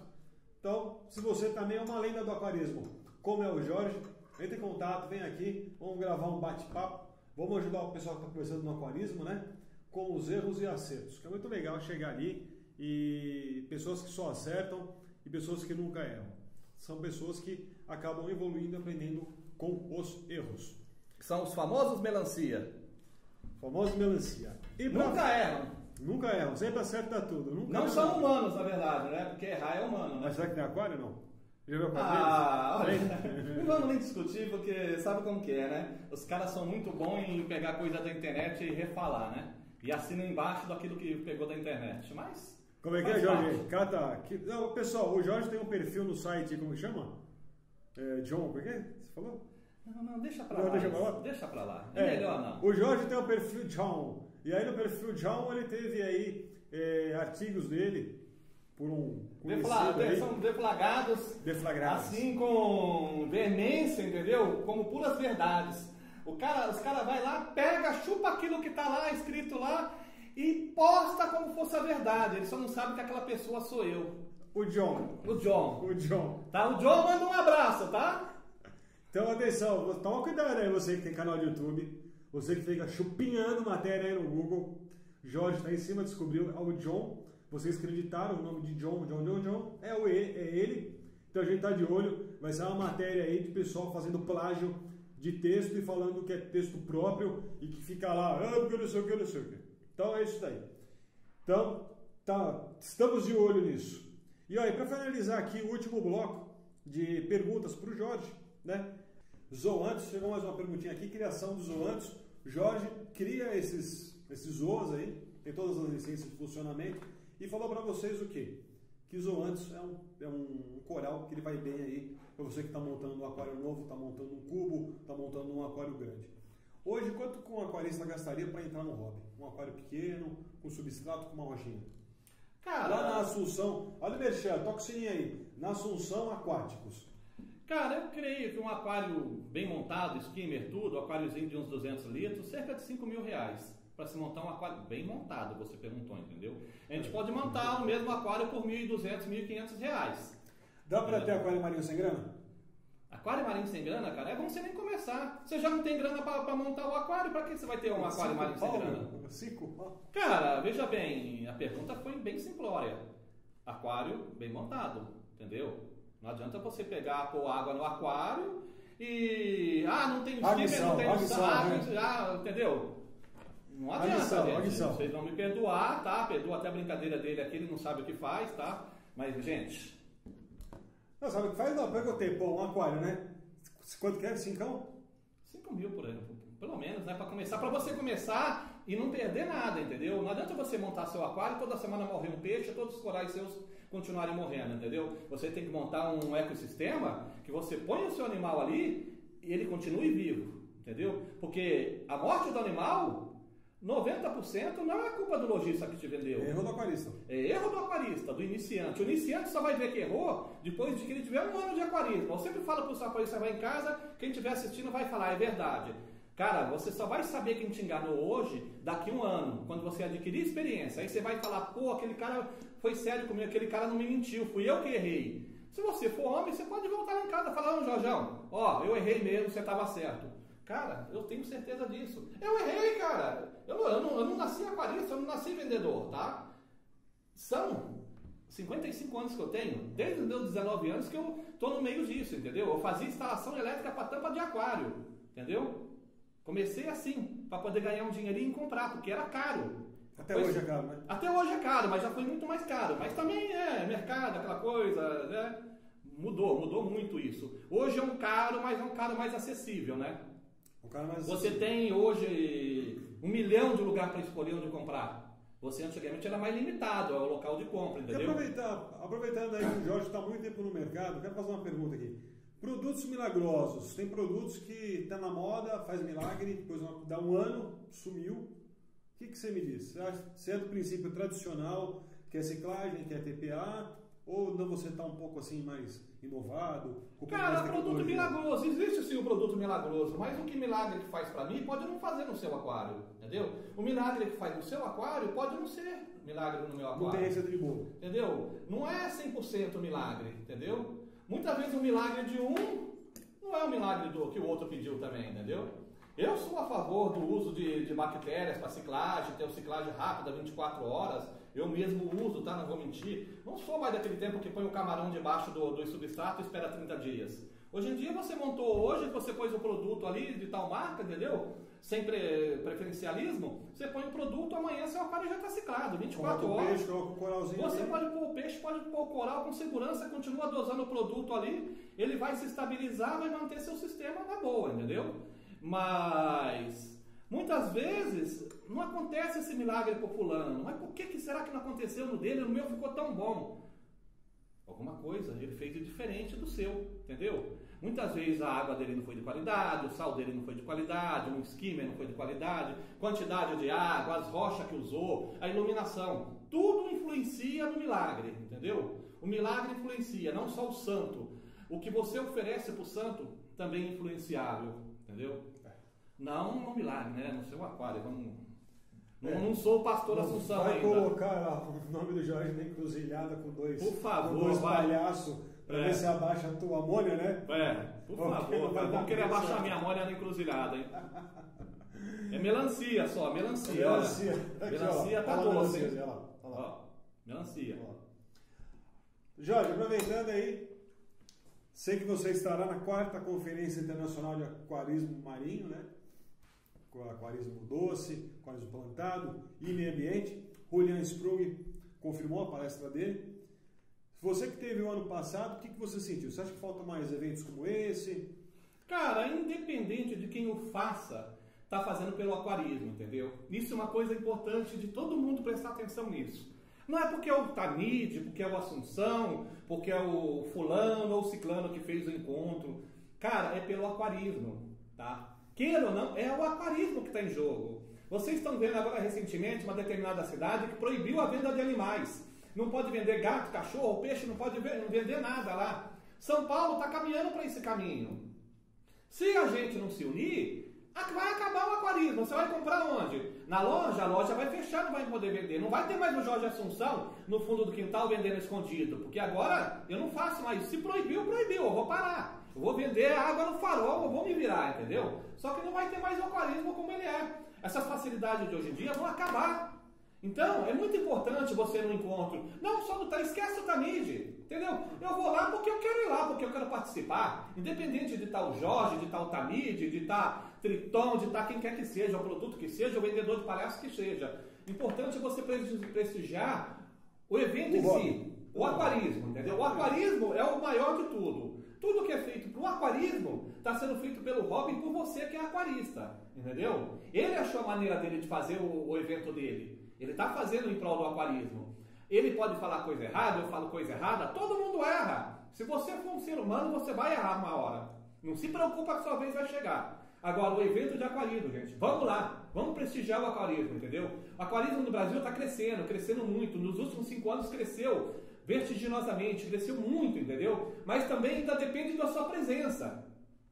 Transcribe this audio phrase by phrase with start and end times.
[0.60, 2.86] Então, se você também é uma lenda do aquarismo,
[3.22, 3.96] como é o Jorge,
[4.38, 8.34] entre em contato, vem aqui, vamos gravar um bate-papo, vamos ajudar o pessoal que está
[8.34, 9.42] começando no aquarismo, né?
[9.90, 12.46] Com os erros e acertos, que é muito legal chegar ali
[12.78, 14.92] e pessoas que só acertam
[15.24, 16.37] e pessoas que nunca erram
[16.78, 20.76] são pessoas que acabam evoluindo, aprendendo com os erros.
[21.20, 22.72] São os famosos melancia.
[23.60, 24.56] Famosos melancia.
[24.78, 25.38] E Nunca pra...
[25.38, 25.78] erram.
[26.00, 27.52] Nunca erram, sempre acerta tudo.
[27.52, 29.24] Nunca não são humanos, na verdade, né?
[29.24, 30.20] Porque errar é humano, né?
[30.22, 31.28] Mas será que tem aquário não?
[31.66, 32.98] Já viu ah, olha,
[33.58, 35.98] não vamos nem discutir, porque sabe como que é, né?
[36.10, 39.54] Os caras são muito bons em pegar coisa da internet e refalar, né?
[39.82, 42.14] E assinam embaixo daquilo que pegou da internet.
[42.14, 42.57] Mas
[42.88, 43.64] como é que é, Jorge?
[43.68, 44.20] Cata.
[44.24, 44.38] Que...
[44.38, 47.12] Não, pessoal, o Jorge tem um perfil no site, como que chama?
[47.96, 48.78] É, John, como é que é?
[48.80, 49.46] Você falou?
[49.84, 50.70] Não, não, deixa pra não, lá.
[50.70, 51.20] Deixa pra lá?
[51.20, 51.90] Deixa pra lá.
[51.94, 52.64] É, é, melhor não.
[52.64, 54.28] O Jorge tem o um perfil John.
[54.44, 58.26] E aí no perfil John ele teve aí é, artigos dele
[58.76, 59.26] por um.
[59.44, 59.94] Defla...
[60.16, 61.34] São deflagrados.
[61.44, 62.06] Deflagrados.
[62.06, 64.62] Assim com veemência, entendeu?
[64.64, 65.92] Como puras verdades.
[66.24, 69.10] O cara, os caras vai lá, pega, chupa aquilo que tá lá,
[70.78, 72.36] posta como fosse a verdade.
[72.36, 74.14] Ele só não sabe que aquela pessoa sou eu.
[74.54, 75.18] O John.
[75.26, 75.84] O John.
[75.84, 76.44] O John.
[76.52, 76.68] Tá?
[76.68, 78.36] O John manda um abraço, tá?
[79.10, 82.00] Então, atenção, toma cuidado aí, você que tem canal de YouTube,
[82.32, 84.78] você que fica chupinhando matéria aí no Google.
[85.24, 87.26] Jorge está em cima, descobriu é o John.
[87.50, 89.78] Vocês acreditaram o nome de John, John, John, John.
[89.82, 91.00] É, o e, é ele.
[91.28, 92.36] Então a gente tá de olho.
[92.40, 94.76] Vai ser uma matéria aí de pessoal fazendo plágio
[95.18, 98.78] de texto e falando que é texto próprio e que fica lá, ah, porque eu
[98.78, 99.67] não sei o que, eu não sei o que.
[99.98, 100.62] Então é isso daí.
[101.42, 101.90] Então,
[102.24, 104.08] tá, estamos de olho nisso.
[104.48, 106.54] E aí, para finalizar aqui o último bloco
[106.86, 108.32] de perguntas para o Jorge,
[108.64, 108.96] né?
[109.52, 112.12] Zoantes, chegou mais uma perguntinha aqui, criação dos zoantes.
[112.46, 117.04] Jorge cria esses, esses zoos aí, tem todas as licenças de funcionamento
[117.40, 118.60] e falou para vocês o quê?
[119.08, 122.68] Que zoantes é um, é um coral que ele vai bem aí para você que
[122.68, 126.37] está montando um aquário novo, está montando um cubo, está montando um aquário grande.
[126.90, 129.20] Hoje, quanto que um aquarista gastaria para entrar no hobby?
[129.38, 131.82] Um aquário pequeno, com substrato, com uma rojinha?
[132.62, 135.52] Cara, Lá na Assunção, olha o Merchan, toca o sininho aí.
[135.58, 137.06] Na Assunção Aquáticos.
[137.66, 139.20] Cara, eu creio que um aquário
[139.50, 144.06] bem montado, skimmer, tudo, aquáriozinho de uns 200 litros, cerca de 5 mil reais para
[144.06, 146.62] se montar um aquário bem montado, você perguntou, entendeu?
[146.88, 150.40] A gente pode montar o mesmo aquário por 1.200, 1.500 reais.
[150.86, 152.37] Dá para ter aquário marinho sem grana?
[153.10, 155.42] Aquário marinho sem grana, cara, é bom você nem começar.
[155.44, 158.04] Você já não tem grana para montar o aquário, para que você vai ter um
[158.04, 159.08] aquário marinho sem grana?
[159.28, 162.98] Cinco Cara, veja bem, a pergunta foi bem simplória.
[163.64, 165.88] Aquário bem montado, entendeu?
[166.22, 168.62] Não adianta você pegar, pôr água no aquário
[168.98, 169.84] e.
[169.86, 171.98] Ah, não tem skimmer, não tem água, né?
[171.98, 172.98] ah, entendeu?
[173.70, 174.70] Não adianta, gente.
[174.70, 176.26] Vocês vão me perdoar, tá?
[176.26, 178.84] Perdoa até a brincadeira dele aqui, ele não sabe o que faz, tá?
[179.16, 179.97] Mas, gente,
[181.20, 181.74] não, sabe o que faz?
[181.74, 183.28] Não, perguntei, pô, um aquário, né?
[183.98, 184.36] Quanto que é?
[184.36, 184.86] Cincão?
[185.50, 186.22] 5 mil por ano,
[186.60, 187.14] pelo menos, né?
[187.14, 190.22] Para começar, para você começar e não perder nada, entendeu?
[190.22, 193.62] Não adianta você montar seu aquário toda semana morrer um peixe, todos os corais seus
[193.90, 195.16] continuarem morrendo, entendeu?
[195.30, 199.66] Você tem que montar um ecossistema que você põe o seu animal ali e ele
[199.66, 201.22] continue vivo, entendeu?
[201.40, 203.27] Porque a morte do animal
[203.84, 206.42] 90% não é culpa do lojista que te vendeu.
[206.42, 207.12] É erro do aquarista.
[207.28, 209.00] É erro do aquarista, do iniciante.
[209.00, 211.80] O iniciante só vai ver que errou depois de que ele tiver um ano de
[211.80, 212.28] aquarismo.
[212.28, 215.36] Eu sempre falo para o aquarista, vai em casa, quem estiver assistindo vai falar, é
[215.36, 215.94] verdade.
[216.34, 220.04] Cara, você só vai saber quem te enganou hoje daqui a um ano, quando você
[220.04, 221.02] adquirir experiência.
[221.02, 222.48] Aí você vai falar, pô, aquele cara
[222.80, 225.48] foi sério comigo, aquele cara não me mentiu, fui eu que errei.
[225.72, 228.84] Se você for homem, você pode voltar lá em casa e falar, não, Jorjão, ó,
[228.84, 230.37] eu errei mesmo, você estava certo.
[230.68, 232.30] Cara, eu tenho certeza disso.
[232.38, 233.50] Eu errei, cara.
[233.66, 236.46] Eu, eu, não, eu não nasci aquarista, eu não nasci vendedor, tá?
[237.34, 238.04] São
[238.50, 242.04] 55 anos que eu tenho, desde os meus 19 anos que eu estou no meio
[242.04, 242.66] disso, entendeu?
[242.66, 245.88] Eu fazia instalação elétrica para tampa de aquário, entendeu?
[246.44, 249.86] Comecei assim, para poder ganhar um dinheirinho e comprar, porque era caro.
[250.18, 251.02] Até pois, hoje é caro, né?
[251.08, 252.96] Até hoje é caro, mas já foi muito mais caro.
[252.98, 255.62] Mas também é mercado, aquela coisa, né?
[256.18, 257.58] Mudou, mudou muito isso.
[257.70, 260.28] Hoje é um caro, mas é um caro mais acessível, né?
[260.92, 265.28] Mais Você tem hoje um milhão de lugar para escolher onde comprar.
[265.60, 268.30] Você antigamente era mais limitado ao local de compra, entendeu?
[268.30, 271.96] Aproveitar, aproveitando aí que o Jorge está muito tempo no mercado, quero fazer uma pergunta
[271.96, 272.16] aqui.
[272.60, 273.94] Produtos milagrosos.
[273.94, 278.34] Tem produtos que está na moda, faz milagre, depois dá um ano, sumiu.
[278.34, 279.96] O que, que você me diz?
[280.36, 285.04] Você é do princípio tradicional, que é ciclagem, que é TPA, ou não você está
[285.04, 287.02] um pouco assim mais inovado?
[287.28, 288.64] Cara, produto milagroso.
[288.64, 291.98] Existe sim o produto milagroso, mas o que milagre que faz para mim pode não
[291.98, 293.52] fazer no seu aquário, entendeu?
[293.76, 297.04] O milagre que faz no seu aquário pode não ser milagre no meu aquário.
[297.04, 297.92] Não tem receita de bolo.
[297.96, 298.60] Entendeu?
[298.68, 301.04] Não é 100% milagre, entendeu?
[301.28, 302.88] Muitas vezes o milagre de um
[303.42, 305.68] não é o milagre do que o outro pediu também, entendeu?
[306.16, 310.32] Eu sou a favor do uso de, de bactérias para ciclagem, ter o ciclagem rápida
[310.32, 311.28] 24 horas.
[311.58, 312.56] Eu mesmo uso, tá?
[312.56, 313.40] Não vou mentir.
[313.44, 316.68] Não sou mais daquele tempo que põe o camarão debaixo do, do substrato e espera
[316.68, 317.44] 30 dias.
[317.70, 321.56] Hoje em dia você montou hoje, você pôs o produto ali de tal marca, entendeu?
[321.80, 326.62] Sem pre, preferencialismo, você põe o produto, amanhã seu aquário já está ciclado, 24 coloca
[326.62, 326.68] horas.
[326.70, 327.90] Peixe, coloca o coralzinho você ali.
[327.90, 331.92] pode pôr o peixe, pode pôr o coral com segurança, continua dosando o produto ali,
[331.96, 335.14] ele vai se estabilizar, vai manter seu sistema na boa, entendeu?
[335.60, 336.97] Mas
[337.30, 341.60] Muitas vezes não acontece esse milagre por fulano, mas por que, que será que não
[341.60, 342.42] aconteceu no dele?
[342.42, 343.68] O meu ficou tão bom.
[344.66, 347.58] Alguma coisa ele fez de diferente do seu, entendeu?
[347.80, 350.62] Muitas vezes a água dele não foi de qualidade, o sal dele não foi de
[350.62, 355.48] qualidade, o skimmer não foi de qualidade, quantidade de água, as rochas que usou, a
[355.48, 359.00] iluminação, tudo influencia no milagre, entendeu?
[359.20, 361.28] O milagre influencia, não só o santo.
[361.68, 365.44] O que você oferece para o santo também é influenciável, entendeu?
[366.18, 367.32] Não um milagre, né?
[367.32, 368.02] No seu aquário.
[368.02, 368.26] Vamos...
[369.22, 369.38] Não, é.
[369.38, 370.88] não sou o pastor Assunção vai ainda.
[370.88, 375.38] Vai colocar o nome do Jorge na encruzilhada com dois, por favor, com dois palhaços
[375.66, 375.82] para é.
[375.84, 377.44] ver se abaixa a tua amônia, né?
[377.48, 377.74] É,
[378.06, 378.72] por favor.
[378.72, 380.86] Vai vamos querer abaixar a minha amônia na encruzilhada, hein?
[382.30, 383.74] É melancia só, melancia.
[383.74, 384.32] Melancia.
[384.60, 385.82] Aqui, melancia tá doce.
[385.82, 386.60] Olha lá, olha lá.
[386.60, 386.80] Ó,
[387.24, 387.78] melancia.
[387.80, 387.94] Ó.
[389.38, 390.68] Jorge, aproveitando aí,
[391.72, 395.84] sei que você estará na quarta Conferência Internacional de Aquarismo Marinho, né?
[397.04, 400.42] Aquarismo doce, aquarismo plantado e meio ambiente.
[400.70, 401.56] Julian Sprung
[402.00, 403.38] confirmou a palestra dele.
[404.20, 406.30] Você que teve o ano passado, o que, que você sentiu?
[406.30, 408.34] Você acha que falta mais eventos como esse?
[408.88, 413.32] Cara, independente de quem o faça, está fazendo pelo aquarismo, entendeu?
[413.50, 416.50] Isso é uma coisa importante de todo mundo prestar atenção nisso.
[416.88, 421.24] Não é porque é o Tamide, porque é o Assunção, porque é o fulano ou
[421.24, 422.82] ciclano que fez o encontro.
[423.20, 425.27] Cara, é pelo aquarismo, tá?
[425.58, 427.82] Queira ou não, é o aquarismo que está em jogo.
[428.08, 432.24] Vocês estão vendo agora recentemente uma determinada cidade que proibiu a venda de animais.
[432.54, 435.90] Não pode vender gato, cachorro, peixe, não pode vender nada lá.
[436.20, 438.32] São Paulo está caminhando para esse caminho.
[439.08, 442.24] Se a gente não se unir, vai acabar o aquarismo.
[442.24, 443.32] Você vai comprar onde?
[443.48, 445.60] Na loja, a loja vai fechar, não vai poder vender.
[445.60, 448.98] Não vai ter mais o Jorge Assunção no fundo do quintal vendendo escondido.
[448.98, 450.62] Porque agora eu não faço mais.
[450.66, 451.64] Se proibiu, proibiu.
[451.64, 452.47] Eu vou parar.
[452.58, 455.20] Eu vou vender água no farol, eu vou me virar, entendeu?
[455.36, 457.32] Só que não vai ter mais o aquarismo como ele é.
[457.62, 459.80] Essas facilidades de hoje em dia vão acabar.
[460.20, 464.76] Então, é muito importante você no encontro, não só no esquece o Tamide, entendeu?
[465.00, 467.52] Eu vou lá porque eu quero ir lá, porque eu quero participar.
[467.56, 471.84] Independente de tal Jorge, de tal Tamide, de tal Triton, de tal quem quer que
[471.84, 474.44] seja, o produto que seja, o vendedor de palhaço que seja.
[474.66, 476.80] Importante é você prestigiar
[477.30, 479.56] o evento em si, o aquarismo, entendeu?
[479.58, 481.57] O aquarismo é o maior de tudo.
[481.80, 485.36] Tudo que é feito para o aquarismo está sendo feito pelo Robin por você que
[485.36, 486.98] é aquarista, entendeu?
[487.12, 489.78] Ele achou a maneira dele de fazer o, o evento dele.
[490.00, 491.76] Ele está fazendo em prol do aquarismo.
[492.10, 495.38] Ele pode falar coisa errada, eu falo coisa errada, todo mundo erra.
[495.52, 497.90] Se você for um ser humano, você vai errar uma hora.
[498.22, 500.06] Não se preocupa que sua vez vai chegar.
[500.22, 504.10] Agora, o evento de aquarismo, gente, vamos lá, vamos prestigiar o aquarismo, entendeu?
[504.36, 506.58] O aquarismo no Brasil está crescendo, crescendo muito.
[506.58, 508.16] Nos últimos cinco anos cresceu
[508.48, 510.72] vertiginosamente, cresceu muito, entendeu?
[510.86, 513.04] Mas também ainda depende da sua presença.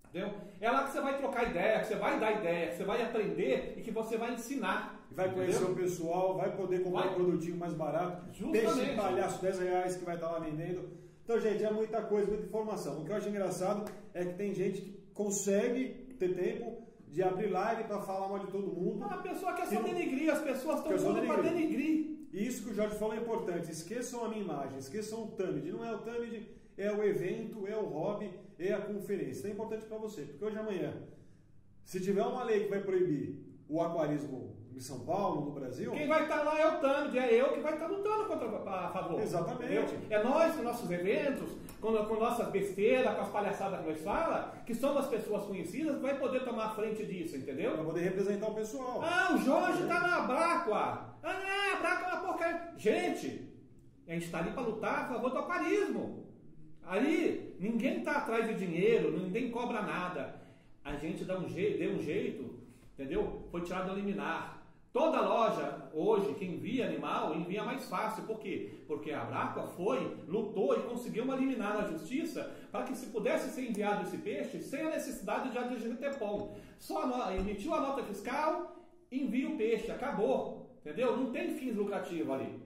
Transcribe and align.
Entendeu? 0.08 0.32
É 0.58 0.70
lá 0.70 0.84
que 0.84 0.92
você 0.92 1.00
vai 1.02 1.18
trocar 1.18 1.50
ideia, 1.50 1.80
que 1.80 1.86
você 1.88 1.96
vai 1.96 2.18
dar 2.18 2.32
ideia, 2.32 2.68
que 2.68 2.76
você 2.76 2.84
vai 2.84 3.02
aprender 3.02 3.74
e 3.76 3.82
que 3.82 3.90
você 3.90 4.16
vai 4.16 4.32
ensinar. 4.32 5.06
Vai 5.10 5.30
conhecer 5.30 5.56
entendeu? 5.56 5.74
o 5.74 5.76
pessoal, 5.76 6.36
vai 6.38 6.56
poder 6.56 6.82
comprar 6.82 7.02
vai. 7.02 7.10
um 7.10 7.14
produtinho 7.14 7.58
mais 7.58 7.74
barato. 7.74 8.24
Justamente. 8.32 8.64
Peixe 8.64 8.90
de 8.90 8.96
palhaço, 8.96 9.42
10 9.42 9.58
reais 9.58 9.96
que 9.96 10.04
vai 10.06 10.14
estar 10.14 10.30
lá 10.30 10.38
vendendo. 10.38 10.88
Então, 11.22 11.38
gente, 11.38 11.62
é 11.62 11.70
muita 11.70 12.00
coisa, 12.00 12.28
muita 12.28 12.46
informação. 12.46 13.02
O 13.02 13.04
que 13.04 13.12
eu 13.12 13.16
acho 13.16 13.28
engraçado 13.28 13.90
é 14.14 14.24
que 14.24 14.32
tem 14.32 14.54
gente 14.54 14.80
que 14.80 14.92
consegue 15.12 15.88
ter 16.18 16.34
tempo 16.34 16.86
de 17.08 17.22
abrir 17.22 17.48
live 17.48 17.84
para 17.84 18.00
falar 18.00 18.28
mal 18.28 18.38
de 18.38 18.46
todo 18.46 18.66
mundo. 18.66 19.04
Ah, 19.04 19.16
a 19.16 19.18
pessoa 19.18 19.52
quer 19.52 19.66
só 19.66 19.82
denigrir, 19.82 20.32
as 20.32 20.40
pessoas 20.40 20.78
estão 20.78 20.96
tudo 20.96 21.26
para 21.26 21.42
denigrir. 21.42 22.15
Isso 22.32 22.64
que 22.64 22.70
o 22.70 22.74
Jorge 22.74 22.96
falou 22.96 23.14
é 23.14 23.18
importante. 23.18 23.70
Esqueçam 23.70 24.24
a 24.24 24.28
minha 24.28 24.42
imagem, 24.42 24.78
esqueçam 24.78 25.24
o 25.24 25.28
Tamid. 25.28 25.70
Não 25.70 25.84
é 25.84 25.94
o 25.94 25.98
Tamid, 25.98 26.46
é 26.76 26.92
o 26.92 27.02
evento, 27.02 27.66
é 27.66 27.76
o 27.76 27.86
hobby, 27.86 28.30
é 28.58 28.72
a 28.72 28.80
conferência. 28.80 29.30
Isso 29.30 29.46
é 29.46 29.50
importante 29.50 29.86
para 29.86 29.98
você, 29.98 30.22
porque 30.22 30.44
hoje 30.44 30.58
amanhã, 30.58 30.94
se 31.84 32.00
tiver 32.00 32.22
uma 32.22 32.44
lei 32.44 32.64
que 32.64 32.70
vai 32.70 32.82
proibir 32.82 33.38
o 33.68 33.80
aquarismo 33.80 34.55
em 34.76 34.80
São 34.80 35.00
Paulo, 35.00 35.46
no 35.46 35.52
Brasil. 35.52 35.90
Quem 35.90 36.06
vai 36.06 36.24
estar 36.24 36.42
lá 36.42 36.60
é 36.60 36.68
o 36.68 36.78
Tâmide, 36.80 37.18
é 37.18 37.40
eu 37.40 37.54
que 37.54 37.60
vai 37.60 37.72
estar 37.72 37.86
lutando 37.86 38.26
contra, 38.26 38.46
a 38.46 38.88
favor. 38.90 39.18
Exatamente. 39.22 39.64
Entendeu? 39.64 39.86
É 40.10 40.22
nós, 40.22 40.54
com 40.54 40.62
nossos 40.62 40.90
eventos, 40.90 41.48
com, 41.80 41.92
com 42.04 42.14
nossas 42.16 42.50
besteiras, 42.50 43.14
com 43.14 43.22
as 43.22 43.30
palhaçadas 43.30 43.80
que 43.80 43.86
nós 43.86 44.02
fala, 44.02 44.54
que 44.66 44.74
somos 44.74 44.98
as 44.98 45.08
pessoas 45.08 45.44
conhecidas, 45.44 45.96
que 45.96 46.02
vai 46.02 46.18
poder 46.18 46.44
tomar 46.44 46.66
a 46.66 46.74
frente 46.74 47.06
disso, 47.06 47.38
entendeu? 47.38 47.74
Vai 47.74 47.86
poder 47.86 48.00
representar 48.02 48.48
o 48.50 48.54
pessoal. 48.54 49.00
Ah, 49.02 49.34
o 49.34 49.38
Jorge 49.38 49.80
está 49.80 49.98
na 49.98 50.16
Abraqua. 50.16 51.16
Ah, 51.22 51.72
a 51.72 51.76
Abraqua 51.78 52.04
é 52.04 52.12
uma 52.12 52.22
porcaria. 52.26 52.72
Gente, 52.76 53.50
a 54.06 54.12
gente 54.12 54.26
está 54.26 54.40
ali 54.40 54.50
para 54.50 54.62
lutar 54.62 55.04
a 55.04 55.08
favor 55.08 55.30
do 55.30 55.38
aquarismo. 55.38 56.26
Ali, 56.84 57.56
ninguém 57.58 58.00
está 58.00 58.18
atrás 58.18 58.46
de 58.46 58.54
dinheiro, 58.66 59.10
ninguém 59.10 59.50
cobra 59.50 59.80
nada. 59.80 60.38
A 60.84 60.94
gente 60.96 61.24
dá 61.24 61.38
um 61.38 61.48
jeito, 61.48 61.78
deu 61.78 61.92
um 61.92 62.02
jeito, 62.02 62.60
entendeu? 62.92 63.48
Foi 63.50 63.62
tirado 63.62 63.88
do 63.88 63.96
liminar. 63.96 64.55
Toda 64.96 65.20
loja 65.20 65.90
hoje 65.92 66.32
que 66.32 66.46
envia 66.46 66.86
animal 66.86 67.34
envia 67.34 67.62
mais 67.62 67.84
fácil. 67.84 68.24
Por 68.24 68.38
quê? 68.38 68.80
Porque 68.86 69.12
a 69.12 69.20
Abraqua 69.20 69.66
foi, 69.66 70.16
lutou 70.26 70.74
e 70.74 70.84
conseguiu 70.84 71.24
uma 71.24 71.36
liminar 71.36 71.76
na 71.76 71.86
justiça 71.86 72.50
para 72.72 72.84
que 72.84 72.96
se 72.96 73.08
pudesse 73.08 73.50
ser 73.50 73.68
enviado 73.68 74.04
esse 74.04 74.16
peixe 74.16 74.58
sem 74.62 74.80
a 74.80 74.88
necessidade 74.88 75.50
de 75.50 75.58
adquirir 75.58 75.98
TEPOM. 75.98 76.56
Só 76.78 77.30
emitiu 77.30 77.74
a 77.74 77.80
nota 77.82 78.04
fiscal, 78.04 78.74
envia 79.12 79.50
o 79.50 79.58
peixe, 79.58 79.90
acabou. 79.90 80.74
Entendeu? 80.80 81.14
Não 81.14 81.30
tem 81.30 81.50
fins 81.50 81.76
lucrativos 81.76 82.32
ali. 82.32 82.58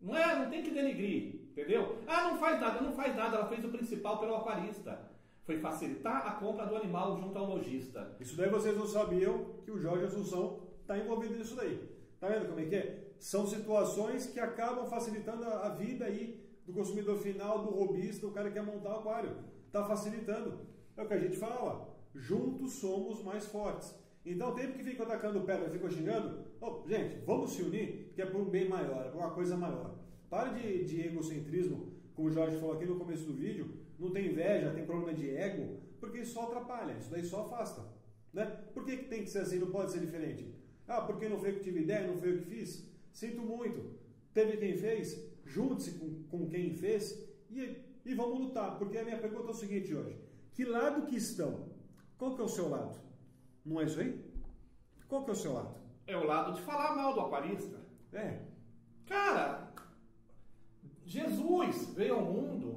Não 0.00 0.16
é, 0.18 0.40
não 0.40 0.50
tem 0.50 0.64
que 0.64 0.72
denigrir, 0.72 1.36
entendeu? 1.52 1.98
Ah, 2.08 2.30
não 2.30 2.38
faz 2.38 2.60
nada, 2.60 2.80
não 2.80 2.94
faz 2.94 3.14
nada, 3.14 3.36
ela 3.36 3.46
fez 3.46 3.64
o 3.64 3.68
principal 3.68 4.18
pelo 4.18 4.34
aquarista. 4.34 5.08
Foi 5.44 5.60
facilitar 5.60 6.26
a 6.26 6.32
compra 6.32 6.66
do 6.66 6.74
animal 6.74 7.16
junto 7.16 7.38
ao 7.38 7.46
lojista. 7.46 8.16
Isso 8.18 8.36
daí 8.36 8.50
vocês 8.50 8.76
não 8.76 8.88
sabiam 8.88 9.44
que 9.64 9.70
o 9.70 9.78
Jorge 9.78 10.06
Assunção 10.06 10.65
está 10.86 10.96
envolvido 10.96 11.36
nisso 11.36 11.56
daí. 11.56 11.82
Tá 12.20 12.28
vendo 12.28 12.46
como 12.46 12.60
é 12.60 12.64
que 12.64 12.76
é? 12.76 13.12
São 13.18 13.46
situações 13.46 14.26
que 14.26 14.38
acabam 14.38 14.86
facilitando 14.86 15.44
a, 15.44 15.68
vida 15.70 16.04
aí 16.04 16.40
do 16.64 16.72
consumidor 16.72 17.18
final, 17.18 17.64
do 17.64 17.70
robista, 17.70 18.26
o 18.26 18.30
cara 18.30 18.48
que 18.48 18.54
quer 18.54 18.64
montar 18.64 18.94
o 18.94 18.98
aquário. 19.00 19.36
Está 19.66 19.84
facilitando. 19.84 20.60
É 20.96 21.02
o 21.02 21.08
que 21.08 21.14
a 21.14 21.18
gente 21.18 21.36
fala. 21.36 21.94
Juntos 22.14 22.74
somos 22.74 23.22
mais 23.22 23.46
fortes. 23.46 23.94
Então, 24.24 24.54
tempo 24.54 24.78
que 24.78 24.84
fica 24.84 25.02
atacando 25.02 25.42
pedra, 25.42 25.70
fica 25.70 25.88
xingando, 25.88 26.46
oh, 26.60 26.82
gente, 26.88 27.24
vamos 27.24 27.52
se 27.52 27.62
unir, 27.62 28.12
que 28.14 28.22
é 28.22 28.26
por 28.26 28.40
um 28.40 28.50
bem 28.50 28.68
maior, 28.68 29.06
é 29.06 29.10
por 29.10 29.18
uma 29.18 29.30
coisa 29.30 29.56
maior. 29.56 29.94
Pare 30.28 30.60
de, 30.60 30.84
de 30.84 31.06
egocentrismo, 31.06 31.92
como 32.14 32.28
o 32.28 32.30
Jorge 32.30 32.58
falou 32.58 32.74
aqui 32.74 32.86
no 32.86 32.98
começo 32.98 33.24
do 33.24 33.34
vídeo, 33.34 33.76
não 33.98 34.10
tem 34.10 34.26
inveja, 34.26 34.72
tem 34.72 34.84
problema 34.84 35.14
de 35.14 35.30
ego, 35.30 35.80
porque 36.00 36.18
isso 36.18 36.34
só 36.34 36.44
atrapalha, 36.44 36.96
isso 36.98 37.10
daí 37.10 37.24
só 37.24 37.42
afasta. 37.42 37.82
Né? 38.32 38.44
Por 38.74 38.84
que, 38.84 38.96
que 38.96 39.04
tem 39.04 39.22
que 39.22 39.30
ser 39.30 39.40
assim, 39.40 39.60
não 39.60 39.70
pode 39.70 39.92
ser 39.92 40.00
diferente? 40.00 40.55
Ah, 40.88 41.00
porque 41.02 41.28
não 41.28 41.38
foi 41.38 41.50
eu 41.50 41.54
que 41.54 41.64
tive 41.64 41.80
ideia, 41.80 42.06
não 42.06 42.16
foi 42.16 42.32
eu 42.32 42.38
que 42.38 42.44
fiz? 42.44 42.88
Sinto 43.12 43.42
muito. 43.42 43.98
Teve 44.32 44.56
quem 44.56 44.76
fez? 44.76 45.20
Junte-se 45.44 45.92
com, 45.92 46.22
com 46.24 46.48
quem 46.48 46.72
fez 46.72 47.26
e, 47.50 47.76
e 48.04 48.14
vamos 48.14 48.38
lutar. 48.40 48.78
Porque 48.78 48.98
a 48.98 49.04
minha 49.04 49.18
pergunta 49.18 49.48
é 49.48 49.50
o 49.50 49.54
seguinte 49.54 49.94
hoje. 49.94 50.16
Que 50.52 50.64
lado 50.64 51.06
que 51.06 51.16
estão? 51.16 51.68
Qual 52.16 52.34
que 52.34 52.40
é 52.40 52.44
o 52.44 52.48
seu 52.48 52.68
lado? 52.68 52.98
Não 53.64 53.80
é 53.80 53.84
isso 53.84 54.00
aí? 54.00 54.24
Qual 55.08 55.24
que 55.24 55.30
é 55.30 55.32
o 55.32 55.36
seu 55.36 55.52
lado? 55.52 55.74
É 56.06 56.16
o 56.16 56.24
lado 56.24 56.52
de 56.54 56.62
falar 56.62 56.94
mal 56.94 57.14
do 57.14 57.20
aquarista. 57.20 57.80
É. 58.12 58.40
Cara, 59.06 59.72
Jesus 61.04 61.94
veio 61.94 62.14
ao 62.14 62.24
mundo 62.24 62.75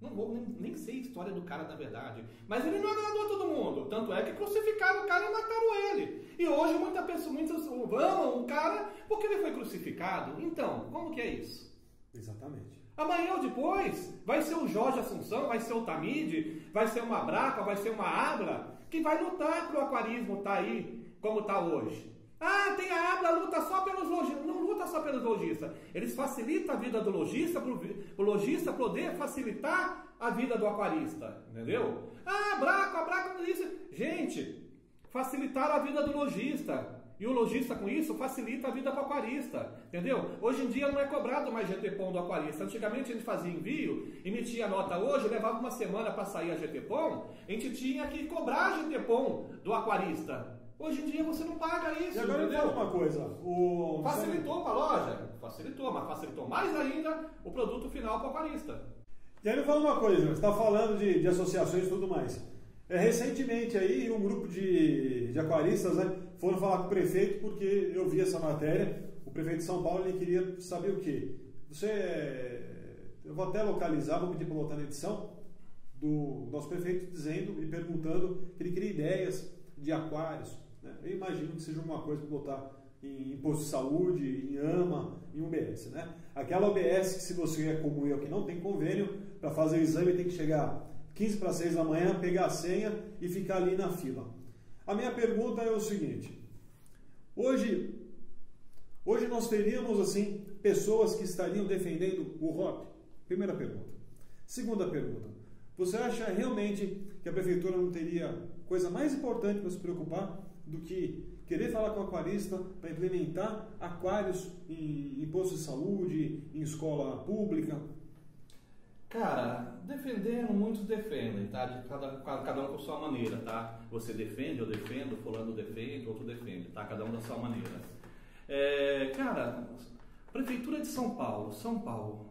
não 0.00 0.10
vou 0.10 0.32
nem, 0.32 0.44
nem 0.60 0.76
sei 0.76 0.96
a 0.96 1.00
história 1.00 1.32
do 1.32 1.42
cara 1.42 1.64
na 1.64 1.74
verdade. 1.74 2.24
Mas 2.46 2.64
ele 2.66 2.78
não 2.78 2.90
agradou 2.90 3.28
todo 3.28 3.48
mundo. 3.48 3.86
Tanto 3.86 4.12
é 4.12 4.22
que 4.22 4.32
crucificaram 4.32 5.04
o 5.04 5.06
cara 5.06 5.24
e 5.24 5.32
mataram 5.32 5.74
ele. 5.90 6.34
E 6.38 6.46
hoje 6.46 6.74
muita 6.74 7.02
pessoa, 7.02 7.32
muitos 7.32 7.66
amam 7.66 8.42
o 8.42 8.46
cara 8.46 8.90
porque 9.08 9.26
ele 9.26 9.40
foi 9.40 9.52
crucificado. 9.52 10.40
Então, 10.40 10.88
como 10.92 11.10
que 11.10 11.20
é 11.20 11.26
isso? 11.26 11.74
Exatamente. 12.14 12.76
Amanhã 12.96 13.34
ou 13.34 13.40
depois 13.40 14.12
vai 14.24 14.40
ser 14.40 14.54
o 14.54 14.66
Jorge 14.66 15.00
Assunção, 15.00 15.48
vai 15.48 15.60
ser 15.60 15.74
o 15.74 15.82
Tamide, 15.82 16.62
vai 16.72 16.86
ser 16.86 17.02
uma 17.02 17.20
Braca, 17.20 17.62
vai 17.62 17.76
ser 17.76 17.90
uma 17.90 18.06
Abra, 18.06 18.78
que 18.90 19.00
vai 19.00 19.22
lutar 19.22 19.68
para 19.68 19.80
o 19.80 19.84
aquarismo 19.84 20.38
estar 20.38 20.56
tá 20.56 20.60
aí 20.60 21.06
como 21.20 21.40
está 21.40 21.60
hoje. 21.60 22.15
Ah, 22.40 22.74
tem 22.76 22.90
a 22.90 23.14
Abra, 23.14 23.30
luta 23.30 23.60
só 23.62 23.80
pelos 23.80 24.08
lojistas. 24.08 24.44
Não 24.44 24.60
luta 24.60 24.86
só 24.86 25.00
pelos 25.00 25.22
lojistas. 25.22 25.72
Eles 25.94 26.14
facilitam 26.14 26.74
a 26.74 26.78
vida 26.78 27.00
do 27.00 27.10
lojista 27.10 27.60
para 27.60 27.70
o 27.70 28.22
lojista 28.22 28.72
poder 28.72 29.14
facilitar 29.14 30.06
a 30.20 30.30
vida 30.30 30.56
do 30.56 30.66
aquarista. 30.66 31.42
Entendeu? 31.50 32.12
Ah, 32.24 32.56
Braco, 32.56 33.04
Braco 33.04 33.42
isso. 33.42 33.64
Gente, 33.92 34.70
facilitaram 35.10 35.76
a 35.76 35.78
vida 35.78 36.02
do 36.02 36.16
lojista. 36.16 36.96
E 37.18 37.26
o 37.26 37.32
lojista 37.32 37.74
com 37.74 37.88
isso 37.88 38.14
facilita 38.14 38.68
a 38.68 38.70
vida 38.70 38.92
para 38.92 39.02
o 39.02 39.06
aquarista, 39.06 39.72
entendeu? 39.88 40.32
Hoje 40.38 40.64
em 40.64 40.68
dia 40.68 40.92
não 40.92 41.00
é 41.00 41.06
cobrado 41.06 41.50
mais 41.50 41.66
GTPOM 41.66 42.12
do 42.12 42.18
aquarista. 42.18 42.64
Antigamente 42.64 43.10
a 43.10 43.14
gente 43.14 43.24
fazia 43.24 43.50
envio, 43.50 44.12
emitia 44.22 44.68
nota 44.68 44.98
hoje, 44.98 45.26
levava 45.28 45.58
uma 45.58 45.70
semana 45.70 46.10
para 46.10 46.26
sair 46.26 46.50
a 46.50 46.56
GTPOM, 46.56 47.30
a 47.48 47.50
gente 47.50 47.74
tinha 47.74 48.06
que 48.08 48.26
cobrar 48.26 48.66
a 48.66 48.82
GTPOM 48.82 49.48
do 49.64 49.72
aquarista. 49.72 50.60
Hoje 50.78 51.02
em 51.02 51.06
dia 51.06 51.24
você 51.24 51.44
não 51.44 51.56
paga 51.56 51.98
isso. 51.98 52.16
E 52.16 52.20
agora 52.20 52.42
eu 52.42 52.48
entendeu? 52.48 52.68
falo 52.68 52.82
uma 52.82 52.90
coisa. 52.90 53.20
O... 53.42 54.00
Facilitou 54.02 54.62
para 54.62 54.72
a 54.72 54.74
loja, 54.74 55.30
facilitou, 55.40 55.92
mas 55.92 56.06
facilitou 56.06 56.48
mais 56.48 56.76
ainda 56.76 57.30
o 57.44 57.50
produto 57.50 57.88
final 57.88 58.18
para 58.18 58.28
o 58.28 58.30
aquarista. 58.30 58.82
E 59.42 59.48
aí 59.48 59.56
eu 59.56 59.64
falo 59.64 59.80
uma 59.80 59.98
coisa, 59.98 60.26
você 60.26 60.32
está 60.32 60.52
falando 60.52 60.98
de, 60.98 61.20
de 61.20 61.28
associações 61.28 61.84
e 61.84 61.88
tudo 61.88 62.06
mais. 62.06 62.44
É, 62.88 62.98
recentemente 62.98 63.76
aí 63.76 64.10
um 64.10 64.20
grupo 64.20 64.46
de, 64.46 65.32
de 65.32 65.38
aquaristas 65.38 65.96
né, 65.96 66.16
foram 66.38 66.58
falar 66.58 66.78
com 66.78 66.84
o 66.84 66.88
prefeito 66.88 67.40
porque 67.40 67.92
eu 67.94 68.08
vi 68.08 68.20
essa 68.20 68.38
matéria. 68.38 69.04
O 69.24 69.30
prefeito 69.30 69.58
de 69.58 69.64
São 69.64 69.82
Paulo 69.82 70.06
ele 70.06 70.18
queria 70.18 70.60
saber 70.60 70.90
o 70.90 71.00
quê? 71.00 71.36
Você. 71.70 72.62
Eu 73.24 73.34
vou 73.34 73.48
até 73.48 73.62
localizar, 73.62 74.20
vou 74.20 74.30
pedir 74.30 74.44
para 74.44 74.54
botar 74.54 74.76
na 74.76 74.82
edição 74.82 75.30
do 75.94 76.48
nosso 76.52 76.68
prefeito 76.68 77.10
dizendo 77.10 77.60
e 77.60 77.66
perguntando 77.66 78.52
que 78.56 78.62
ele 78.62 78.72
queria 78.72 78.90
ideias 78.90 79.50
de 79.76 79.90
aquários. 79.90 80.56
Né? 80.86 80.96
Eu 81.02 81.12
imagino 81.12 81.52
que 81.52 81.60
seja 81.60 81.80
uma 81.80 82.02
coisa 82.02 82.22
para 82.22 82.30
botar 82.30 82.86
em 83.02 83.32
imposto 83.32 83.64
de 83.64 83.70
saúde, 83.70 84.48
em 84.50 84.58
AMA, 84.58 85.20
em 85.34 85.40
UBS. 85.40 85.90
Né? 85.90 86.08
Aquela 86.34 86.68
UBS 86.70 87.14
que 87.14 87.22
se 87.22 87.34
você 87.34 87.68
é 87.68 87.76
como 87.76 88.06
eu 88.06 88.18
que 88.18 88.28
não 88.28 88.44
tem 88.44 88.60
convênio, 88.60 89.20
para 89.40 89.50
fazer 89.50 89.78
o 89.78 89.82
exame 89.82 90.14
tem 90.14 90.24
que 90.24 90.30
chegar 90.30 90.90
15 91.14 91.36
para 91.38 91.52
6 91.52 91.74
da 91.74 91.84
manhã, 91.84 92.18
pegar 92.18 92.46
a 92.46 92.50
senha 92.50 92.92
e 93.20 93.28
ficar 93.28 93.56
ali 93.56 93.76
na 93.76 93.90
fila. 93.90 94.34
A 94.86 94.94
minha 94.94 95.12
pergunta 95.12 95.62
é 95.62 95.70
o 95.70 95.80
seguinte: 95.80 96.40
hoje, 97.34 97.94
hoje 99.04 99.26
nós 99.26 99.48
teríamos 99.48 99.98
assim 100.00 100.44
pessoas 100.62 101.14
que 101.14 101.24
estariam 101.24 101.66
defendendo 101.66 102.36
o 102.40 102.50
ROP? 102.50 102.86
Primeira 103.26 103.54
pergunta. 103.54 103.96
Segunda 104.46 104.88
pergunta: 104.88 105.28
você 105.76 105.96
acha 105.96 106.26
realmente 106.26 107.02
que 107.22 107.28
a 107.28 107.32
prefeitura 107.32 107.76
não 107.76 107.90
teria 107.90 108.42
coisa 108.66 108.90
mais 108.90 109.14
importante 109.14 109.60
para 109.60 109.70
se 109.70 109.78
preocupar 109.78 110.45
do 110.66 110.78
que 110.78 111.24
querer 111.46 111.70
falar 111.70 111.90
com 111.90 112.00
o 112.00 112.02
aquarista 112.04 112.58
para 112.80 112.90
implementar 112.90 113.68
aquários 113.80 114.50
em, 114.68 115.22
em 115.22 115.26
postos 115.30 115.58
de 115.58 115.64
saúde, 115.64 116.42
em 116.54 116.60
escola 116.60 117.24
pública? 117.24 117.80
Cara, 119.08 119.78
defendendo, 119.84 120.52
muitos 120.52 120.84
defendem, 120.84 121.46
tá? 121.46 121.64
De 121.66 121.88
cada, 121.88 122.16
cada 122.18 122.62
um 122.64 122.72
com 122.72 122.78
sua 122.78 123.00
maneira, 123.00 123.36
tá? 123.38 123.80
Você 123.90 124.12
defende, 124.12 124.58
eu 124.58 124.66
defendo, 124.66 125.16
fulano 125.22 125.52
defende, 125.52 126.06
outro 126.08 126.24
defende, 126.24 126.68
tá? 126.68 126.84
Cada 126.84 127.04
um 127.04 127.12
da 127.12 127.20
sua 127.20 127.38
maneira. 127.38 127.80
É, 128.48 129.12
cara, 129.16 129.64
Prefeitura 130.36 130.80
de 130.80 130.86
São 130.86 131.14
Paulo, 131.14 131.50
São 131.50 131.80
Paulo, 131.80 132.26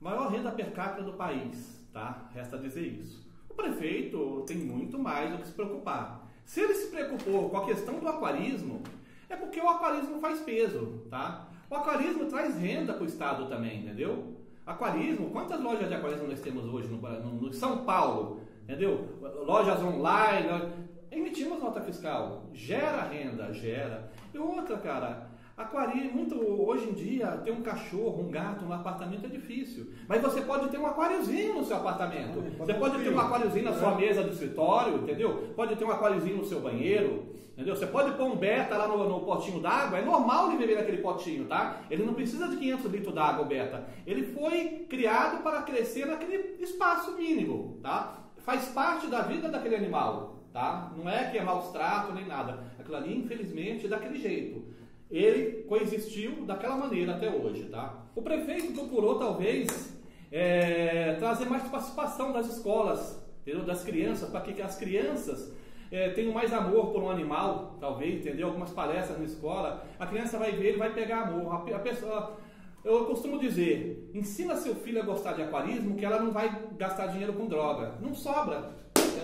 maior 0.00 0.32
renda 0.32 0.50
per 0.50 0.72
capita 0.72 1.04
do 1.04 1.12
país, 1.12 1.80
tá? 1.92 2.28
Resta 2.34 2.58
dizer 2.58 2.84
isso. 2.84 3.24
O 3.48 3.54
prefeito 3.54 4.44
tem 4.48 4.56
muito 4.56 4.98
mais 4.98 5.30
do 5.30 5.38
que 5.38 5.46
se 5.46 5.52
preocupar. 5.52 6.28
Se 6.46 6.60
ele 6.60 6.74
se 6.74 6.86
preocupou 6.86 7.50
com 7.50 7.56
a 7.58 7.66
questão 7.66 7.98
do 7.98 8.08
aquarismo, 8.08 8.80
é 9.28 9.34
porque 9.34 9.60
o 9.60 9.68
aquarismo 9.68 10.20
faz 10.20 10.40
peso, 10.40 11.02
tá? 11.10 11.48
O 11.68 11.74
aquarismo 11.74 12.26
traz 12.26 12.56
renda 12.56 12.94
para 12.94 13.02
o 13.02 13.06
Estado 13.06 13.48
também, 13.48 13.80
entendeu? 13.80 14.36
Aquarismo, 14.64 15.30
quantas 15.30 15.60
lojas 15.60 15.88
de 15.88 15.94
aquarismo 15.94 16.28
nós 16.28 16.40
temos 16.40 16.64
hoje 16.64 16.86
no, 16.86 16.98
no, 16.98 17.32
no 17.34 17.52
São 17.52 17.84
Paulo? 17.84 18.40
Entendeu? 18.62 19.18
Lojas 19.44 19.82
online, 19.82 20.72
emitimos 21.10 21.58
nota 21.58 21.80
fiscal, 21.80 22.44
gera 22.52 23.02
renda, 23.02 23.52
gera. 23.52 24.10
E 24.32 24.38
outra, 24.38 24.78
cara, 24.78 25.25
aquarismo, 25.56 26.12
muito 26.12 26.36
hoje 26.36 26.90
em 26.90 26.92
dia, 26.92 27.28
ter 27.38 27.50
um 27.50 27.62
cachorro, 27.62 28.22
um 28.22 28.30
gato 28.30 28.64
no 28.64 28.72
apartamento 28.74 29.24
é 29.24 29.28
difícil. 29.28 29.90
Mas 30.06 30.20
você 30.20 30.42
pode 30.42 30.68
ter 30.68 30.78
um 30.78 30.86
aquáriozinho 30.86 31.54
no 31.54 31.64
seu 31.64 31.76
apartamento. 31.76 32.42
Você 32.58 32.74
pode 32.74 33.02
ter 33.02 33.08
um 33.08 33.18
aquáriozinho 33.18 33.64
na 33.64 33.72
sua 33.72 33.94
mesa 33.94 34.22
do 34.22 34.30
escritório, 34.30 34.96
entendeu? 34.96 35.52
Pode 35.56 35.74
ter 35.76 35.84
um 35.84 35.90
aquáriozinho 35.90 36.36
no 36.36 36.44
seu 36.44 36.60
banheiro. 36.60 37.34
Entendeu? 37.56 37.74
Você 37.74 37.86
pode 37.86 38.14
pôr 38.18 38.26
um 38.26 38.36
beta 38.36 38.76
lá 38.76 38.86
no, 38.86 39.08
no 39.08 39.20
potinho 39.20 39.60
d'água, 39.62 39.98
é 39.98 40.04
normal 40.04 40.48
ele 40.50 40.58
beber 40.58 40.76
naquele 40.76 40.98
potinho, 40.98 41.46
tá? 41.46 41.80
Ele 41.90 42.04
não 42.04 42.12
precisa 42.12 42.48
de 42.48 42.56
500 42.58 42.92
litros 42.92 43.14
d'água, 43.14 43.46
o 43.46 43.48
beta. 43.48 43.88
Ele 44.06 44.24
foi 44.24 44.84
criado 44.90 45.42
para 45.42 45.62
crescer 45.62 46.04
naquele 46.04 46.62
espaço 46.62 47.12
mínimo, 47.12 47.80
tá? 47.82 48.18
Faz 48.40 48.66
parte 48.66 49.06
da 49.06 49.22
vida 49.22 49.48
daquele 49.48 49.74
animal, 49.74 50.42
tá? 50.52 50.92
Não 50.94 51.08
é 51.08 51.30
que 51.30 51.38
é 51.38 51.42
maus 51.42 51.70
trato 51.70 52.12
nem 52.12 52.26
nada. 52.26 52.62
Aquilo 52.78 52.96
ali, 52.98 53.16
infelizmente, 53.16 53.86
é 53.86 53.88
daquele 53.88 54.18
jeito. 54.18 54.75
Ele 55.10 55.62
coexistiu 55.64 56.44
daquela 56.44 56.76
maneira 56.76 57.14
até 57.14 57.30
hoje, 57.30 57.64
tá? 57.64 58.06
O 58.14 58.22
prefeito 58.22 58.72
procurou, 58.72 59.18
talvez, 59.18 59.96
é, 60.32 61.14
trazer 61.14 61.46
mais 61.46 61.62
participação 61.64 62.32
das 62.32 62.46
escolas, 62.48 63.24
entendeu? 63.42 63.64
das 63.64 63.84
crianças, 63.84 64.28
para 64.28 64.40
que 64.40 64.60
as 64.60 64.76
crianças 64.76 65.52
é, 65.90 66.10
tenho 66.10 66.32
mais 66.32 66.52
amor 66.52 66.92
por 66.92 67.02
um 67.02 67.10
animal, 67.10 67.76
talvez, 67.80 68.20
entendeu? 68.20 68.48
Algumas 68.48 68.70
palestras 68.70 69.18
na 69.18 69.24
escola, 69.24 69.86
a 69.98 70.06
criança 70.06 70.38
vai 70.38 70.52
ver, 70.52 70.68
ele 70.68 70.78
vai 70.78 70.92
pegar 70.92 71.22
amor. 71.22 71.52
A, 71.52 71.76
a 71.76 71.78
pessoa, 71.78 72.36
eu 72.84 73.04
costumo 73.06 73.38
dizer, 73.38 74.10
ensina 74.12 74.56
seu 74.56 74.74
filho 74.74 75.00
a 75.00 75.04
gostar 75.04 75.34
de 75.34 75.42
aquarismo, 75.42 75.96
que 75.96 76.04
ela 76.04 76.20
não 76.20 76.32
vai 76.32 76.50
gastar 76.76 77.06
dinheiro 77.08 77.32
com 77.32 77.46
droga. 77.46 77.94
Não 78.00 78.14
sobra, 78.14 78.74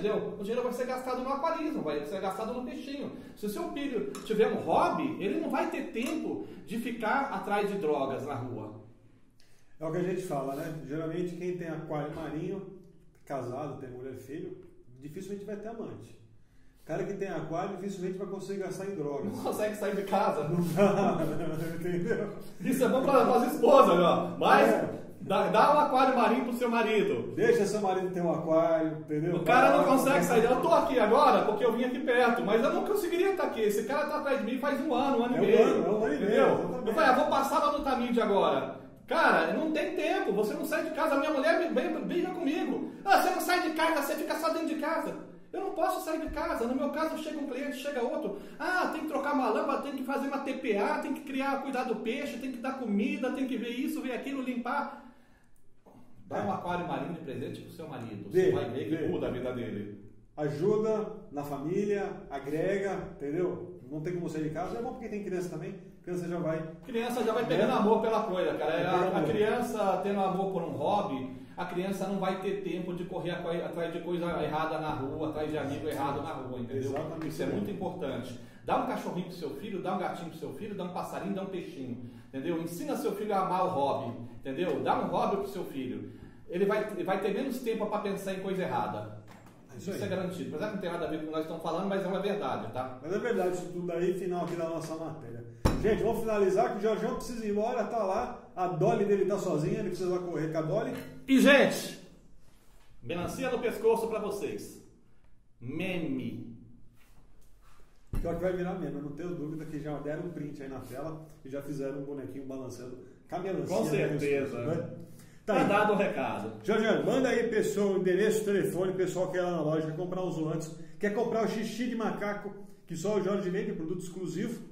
entendeu? 0.02 0.36
O 0.38 0.42
dinheiro 0.42 0.62
vai 0.62 0.72
ser 0.72 0.86
gastado 0.86 1.22
no 1.22 1.32
aquarismo, 1.32 1.82
vai 1.82 2.04
ser 2.04 2.20
gastado 2.20 2.52
no 2.52 2.64
peixinho. 2.64 3.12
Se 3.36 3.46
o 3.46 3.48
seu 3.48 3.70
filho 3.72 4.10
tiver 4.24 4.48
um 4.48 4.60
hobby, 4.62 5.22
ele 5.22 5.40
não 5.40 5.48
vai 5.48 5.70
ter 5.70 5.92
tempo 5.92 6.46
de 6.66 6.78
ficar 6.78 7.30
atrás 7.32 7.70
de 7.70 7.78
drogas 7.78 8.26
na 8.26 8.34
rua. 8.34 8.82
É 9.78 9.86
o 9.86 9.92
que 9.92 9.98
a 9.98 10.02
gente 10.02 10.22
fala, 10.22 10.56
né? 10.56 10.82
Geralmente 10.86 11.36
quem 11.36 11.56
tem 11.56 11.68
aquário 11.68 12.14
marinho, 12.14 12.80
casado, 13.24 13.80
tem 13.80 13.90
mulher 13.90 14.14
e 14.14 14.18
filho, 14.18 14.56
dificilmente 15.00 15.44
vai 15.44 15.56
ter 15.56 15.68
amante. 15.68 16.20
Cara 16.84 17.04
que 17.04 17.14
tem 17.14 17.28
aquário 17.28 17.76
dificilmente 17.76 18.18
vai 18.18 18.26
conseguir 18.26 18.60
gastar 18.60 18.86
em 18.86 18.96
drogas. 18.96 19.32
Não 19.32 19.42
consegue 19.42 19.76
sair 19.76 19.94
de 19.94 20.02
casa. 20.02 20.44
Não 20.50 20.60
dá, 20.74 21.18
entendeu? 21.78 22.32
Isso 22.60 22.84
é 22.84 22.88
bom 22.88 23.02
para 23.02 23.22
as 23.36 23.54
esposas, 23.54 23.98
ó. 24.00 24.36
Mas 24.36 24.68
é. 24.68 25.01
Dá, 25.22 25.48
dá 25.48 25.74
um 25.74 25.80
aquário 25.80 26.16
marinho 26.16 26.44
pro 26.44 26.52
seu 26.52 26.70
marido. 26.70 27.32
Deixa 27.34 27.64
seu 27.64 27.80
marido 27.80 28.10
ter 28.12 28.20
um 28.20 28.32
aquário, 28.32 28.98
entendeu? 29.00 29.36
O 29.36 29.44
cara 29.44 29.76
não 29.76 29.84
consegue 29.84 30.24
sair. 30.24 30.44
Eu 30.44 30.60
tô 30.60 30.68
aqui 30.68 30.98
agora 30.98 31.44
porque 31.44 31.64
eu 31.64 31.72
vim 31.72 31.84
aqui 31.84 31.98
perto, 32.00 32.42
mas 32.44 32.62
eu 32.62 32.72
não 32.72 32.84
conseguiria 32.84 33.30
estar 33.30 33.44
aqui. 33.44 33.62
Esse 33.62 33.84
cara 33.84 34.06
tá 34.06 34.18
atrás 34.18 34.38
de 34.38 34.44
mim 34.44 34.58
faz 34.58 34.80
um 34.80 34.94
ano, 34.94 35.20
um 35.20 35.24
ano 35.24 35.36
é 35.36 35.38
e 35.38 35.46
meio. 35.46 35.58
Um 35.58 35.70
ano, 35.70 35.86
é 35.86 35.90
um 35.90 36.04
ano 36.04 36.14
e 36.14 36.18
meio. 36.18 36.82
Eu 36.86 36.94
falei, 36.94 37.10
ah, 37.10 37.12
vou 37.12 37.26
passar 37.26 37.58
lá 37.58 37.72
no 37.72 37.84
Tamide 37.84 38.20
agora. 38.20 38.82
Cara, 39.06 39.52
não 39.52 39.72
tem 39.72 39.94
tempo, 39.94 40.32
você 40.32 40.54
não 40.54 40.64
sai 40.64 40.84
de 40.84 40.90
casa. 40.90 41.14
A 41.14 41.18
minha 41.18 41.30
mulher 41.30 41.70
briga 41.70 42.30
comigo. 42.30 42.92
Ah, 43.04 43.20
você 43.20 43.30
não 43.30 43.40
sai 43.40 43.62
de 43.62 43.70
casa, 43.70 44.02
você 44.02 44.14
fica 44.14 44.34
só 44.36 44.48
dentro 44.50 44.68
de 44.68 44.76
casa. 44.76 45.14
Eu 45.52 45.60
não 45.60 45.70
posso 45.72 46.02
sair 46.02 46.20
de 46.20 46.30
casa. 46.30 46.66
No 46.66 46.74
meu 46.74 46.88
caso, 46.90 47.22
chega 47.22 47.38
um 47.38 47.46
cliente, 47.46 47.76
chega 47.76 48.02
outro. 48.02 48.38
Ah, 48.58 48.88
tem 48.90 49.02
que 49.02 49.08
trocar 49.08 49.34
uma 49.34 49.50
lâmpada, 49.50 49.82
tem 49.82 49.92
que 49.92 50.02
fazer 50.02 50.28
uma 50.28 50.38
TPA, 50.38 51.00
tem 51.02 51.12
que 51.12 51.20
criar, 51.20 51.60
cuidar 51.60 51.84
do 51.84 51.96
peixe, 51.96 52.38
tem 52.38 52.52
que 52.52 52.58
dar 52.58 52.78
comida, 52.78 53.30
tem 53.32 53.46
que 53.46 53.58
ver 53.58 53.68
isso, 53.68 54.00
ver 54.00 54.12
aquilo, 54.12 54.40
limpar. 54.40 55.11
Dá 56.32 56.44
um 56.44 56.52
aquário 56.52 56.88
marinho 56.88 57.14
de 57.14 57.20
presente 57.20 57.60
pro 57.60 57.72
seu 57.72 57.88
marido. 57.88 58.30
Você 58.30 58.50
vai 58.50 58.70
ver 58.70 58.88
que 58.88 59.08
muda 59.08 59.28
a 59.28 59.30
vida 59.30 59.52
dele. 59.52 60.02
Ajuda 60.36 61.06
na 61.30 61.42
família, 61.42 62.10
agrega, 62.30 63.10
entendeu? 63.16 63.80
Não 63.90 64.00
tem 64.00 64.14
como 64.14 64.28
sair 64.28 64.44
de 64.44 64.50
casa. 64.50 64.78
É 64.78 64.82
bom 64.82 64.92
porque 64.92 65.08
tem 65.08 65.22
criança 65.22 65.50
também. 65.50 65.74
Criança 66.02 66.28
já 66.28 66.38
vai. 66.38 66.70
Criança 66.84 67.22
já 67.22 67.32
vai 67.32 67.46
pegando 67.46 67.70
é. 67.70 67.76
amor 67.76 68.00
pela 68.00 68.22
coisa, 68.22 68.54
cara. 68.54 68.90
A, 68.90 69.18
a 69.18 69.22
criança 69.24 70.00
tendo 70.02 70.20
amor 70.20 70.52
por 70.52 70.62
um 70.62 70.70
hobby 70.70 71.42
a 71.56 71.66
criança 71.66 72.06
não 72.06 72.18
vai 72.18 72.40
ter 72.40 72.62
tempo 72.62 72.94
de 72.94 73.04
correr 73.04 73.32
atrás 73.32 73.92
de 73.92 74.00
coisa 74.00 74.24
errada 74.42 74.78
na 74.78 74.90
rua, 74.90 75.28
atrás 75.28 75.50
de 75.50 75.58
amigo 75.58 75.86
errado 75.88 76.22
na 76.22 76.32
rua, 76.32 76.60
entendeu? 76.60 76.90
Exatamente. 76.90 77.28
Isso 77.28 77.42
é 77.42 77.46
muito 77.46 77.70
importante. 77.70 78.40
Dá 78.64 78.82
um 78.82 78.86
cachorrinho 78.86 79.26
pro 79.26 79.34
seu 79.34 79.50
filho, 79.50 79.82
dá 79.82 79.94
um 79.94 79.98
gatinho 79.98 80.30
pro 80.30 80.38
seu 80.38 80.52
filho, 80.54 80.74
dá 80.74 80.84
um 80.84 80.92
passarinho, 80.92 81.34
dá 81.34 81.42
um 81.42 81.46
peixinho, 81.46 82.10
entendeu? 82.28 82.60
Ensina 82.62 82.96
seu 82.96 83.12
filho 83.12 83.34
a 83.34 83.40
amar 83.40 83.66
o 83.66 83.70
hobby, 83.70 84.16
entendeu? 84.36 84.82
Dá 84.82 84.98
um 85.00 85.08
hobby 85.08 85.36
pro 85.36 85.48
seu 85.48 85.64
filho. 85.64 86.12
Ele 86.52 86.66
vai, 86.66 86.86
ele 86.92 87.02
vai 87.02 87.18
ter 87.18 87.32
menos 87.32 87.60
tempo 87.60 87.86
para 87.86 88.02
pensar 88.02 88.34
em 88.34 88.40
coisa 88.40 88.62
errada. 88.62 89.22
Isso, 89.74 89.90
isso 89.90 90.04
é 90.04 90.06
garantido. 90.06 90.50
Apesar 90.50 90.68
que 90.68 90.74
não 90.74 90.80
tem 90.82 90.92
nada 90.92 91.06
a 91.06 91.08
ver 91.08 91.16
com 91.16 91.22
o 91.22 91.26
que 91.28 91.32
nós 91.32 91.40
estamos 91.40 91.62
falando, 91.62 91.88
mas 91.88 92.04
é 92.04 92.06
uma 92.06 92.20
verdade, 92.20 92.70
tá? 92.74 92.98
Mas 93.02 93.10
é 93.10 93.18
verdade, 93.18 93.56
isso 93.56 93.72
tudo 93.72 93.90
aí, 93.90 94.12
final 94.18 94.44
aqui 94.44 94.54
da 94.54 94.68
nossa 94.68 94.94
matéria. 94.96 95.42
Gente, 95.80 96.02
vamos 96.02 96.20
finalizar 96.20 96.72
que 96.72 96.78
o 96.78 96.80
Jorjão 96.82 97.14
precisa 97.14 97.46
ir 97.46 97.52
embora, 97.52 97.84
tá 97.84 98.04
lá. 98.04 98.50
A 98.54 98.68
Dolly 98.68 99.06
dele 99.06 99.24
tá 99.24 99.38
sozinha, 99.38 99.78
ele 99.78 99.88
precisa 99.88 100.18
correr 100.18 100.52
com 100.52 100.58
a 100.58 100.62
Dolly. 100.62 100.94
E, 101.26 101.40
gente, 101.40 101.98
melancia 103.02 103.50
no 103.50 103.58
pescoço 103.58 104.06
para 104.08 104.18
vocês. 104.18 104.86
Meme. 105.58 106.54
Pior 108.20 108.36
que 108.36 108.42
vai 108.42 108.52
virar 108.52 108.74
meme, 108.74 108.96
eu 108.96 109.02
não 109.02 109.12
tenho 109.12 109.34
dúvida 109.34 109.64
que 109.64 109.80
já 109.80 109.98
deram 110.00 110.26
um 110.26 110.30
print 110.30 110.62
aí 110.62 110.68
na 110.68 110.80
tela 110.80 111.26
e 111.42 111.48
já 111.48 111.62
fizeram 111.62 112.00
um 112.00 112.04
bonequinho 112.04 112.44
balançando 112.44 112.98
com 113.26 113.36
a 113.36 113.38
melancia. 113.38 113.74
Com 113.74 113.86
certeza. 113.86 114.98
Tá, 115.44 115.54
tá 115.54 115.64
dado 115.64 115.94
o 115.94 115.96
recado. 115.96 116.52
Jorge, 116.62 116.86
manda 117.04 117.28
aí 117.28 117.48
pessoal, 117.48 117.96
endereço, 117.96 118.44
telefone, 118.44 118.92
pessoal 118.92 119.28
que 119.30 119.38
é 119.38 119.42
lá 119.42 119.50
na 119.50 119.60
loja, 119.60 119.88
quer 119.88 119.96
comprar 119.96 120.22
os 120.22 120.36
volantes, 120.36 120.72
quer 121.00 121.12
comprar 121.14 121.44
o 121.44 121.48
xixi 121.48 121.88
de 121.88 121.96
macaco, 121.96 122.54
que 122.86 122.96
só 122.96 123.16
o 123.16 123.22
Jorge 123.22 123.50
vende, 123.50 123.72
produto 123.72 124.02
exclusivo. 124.02 124.62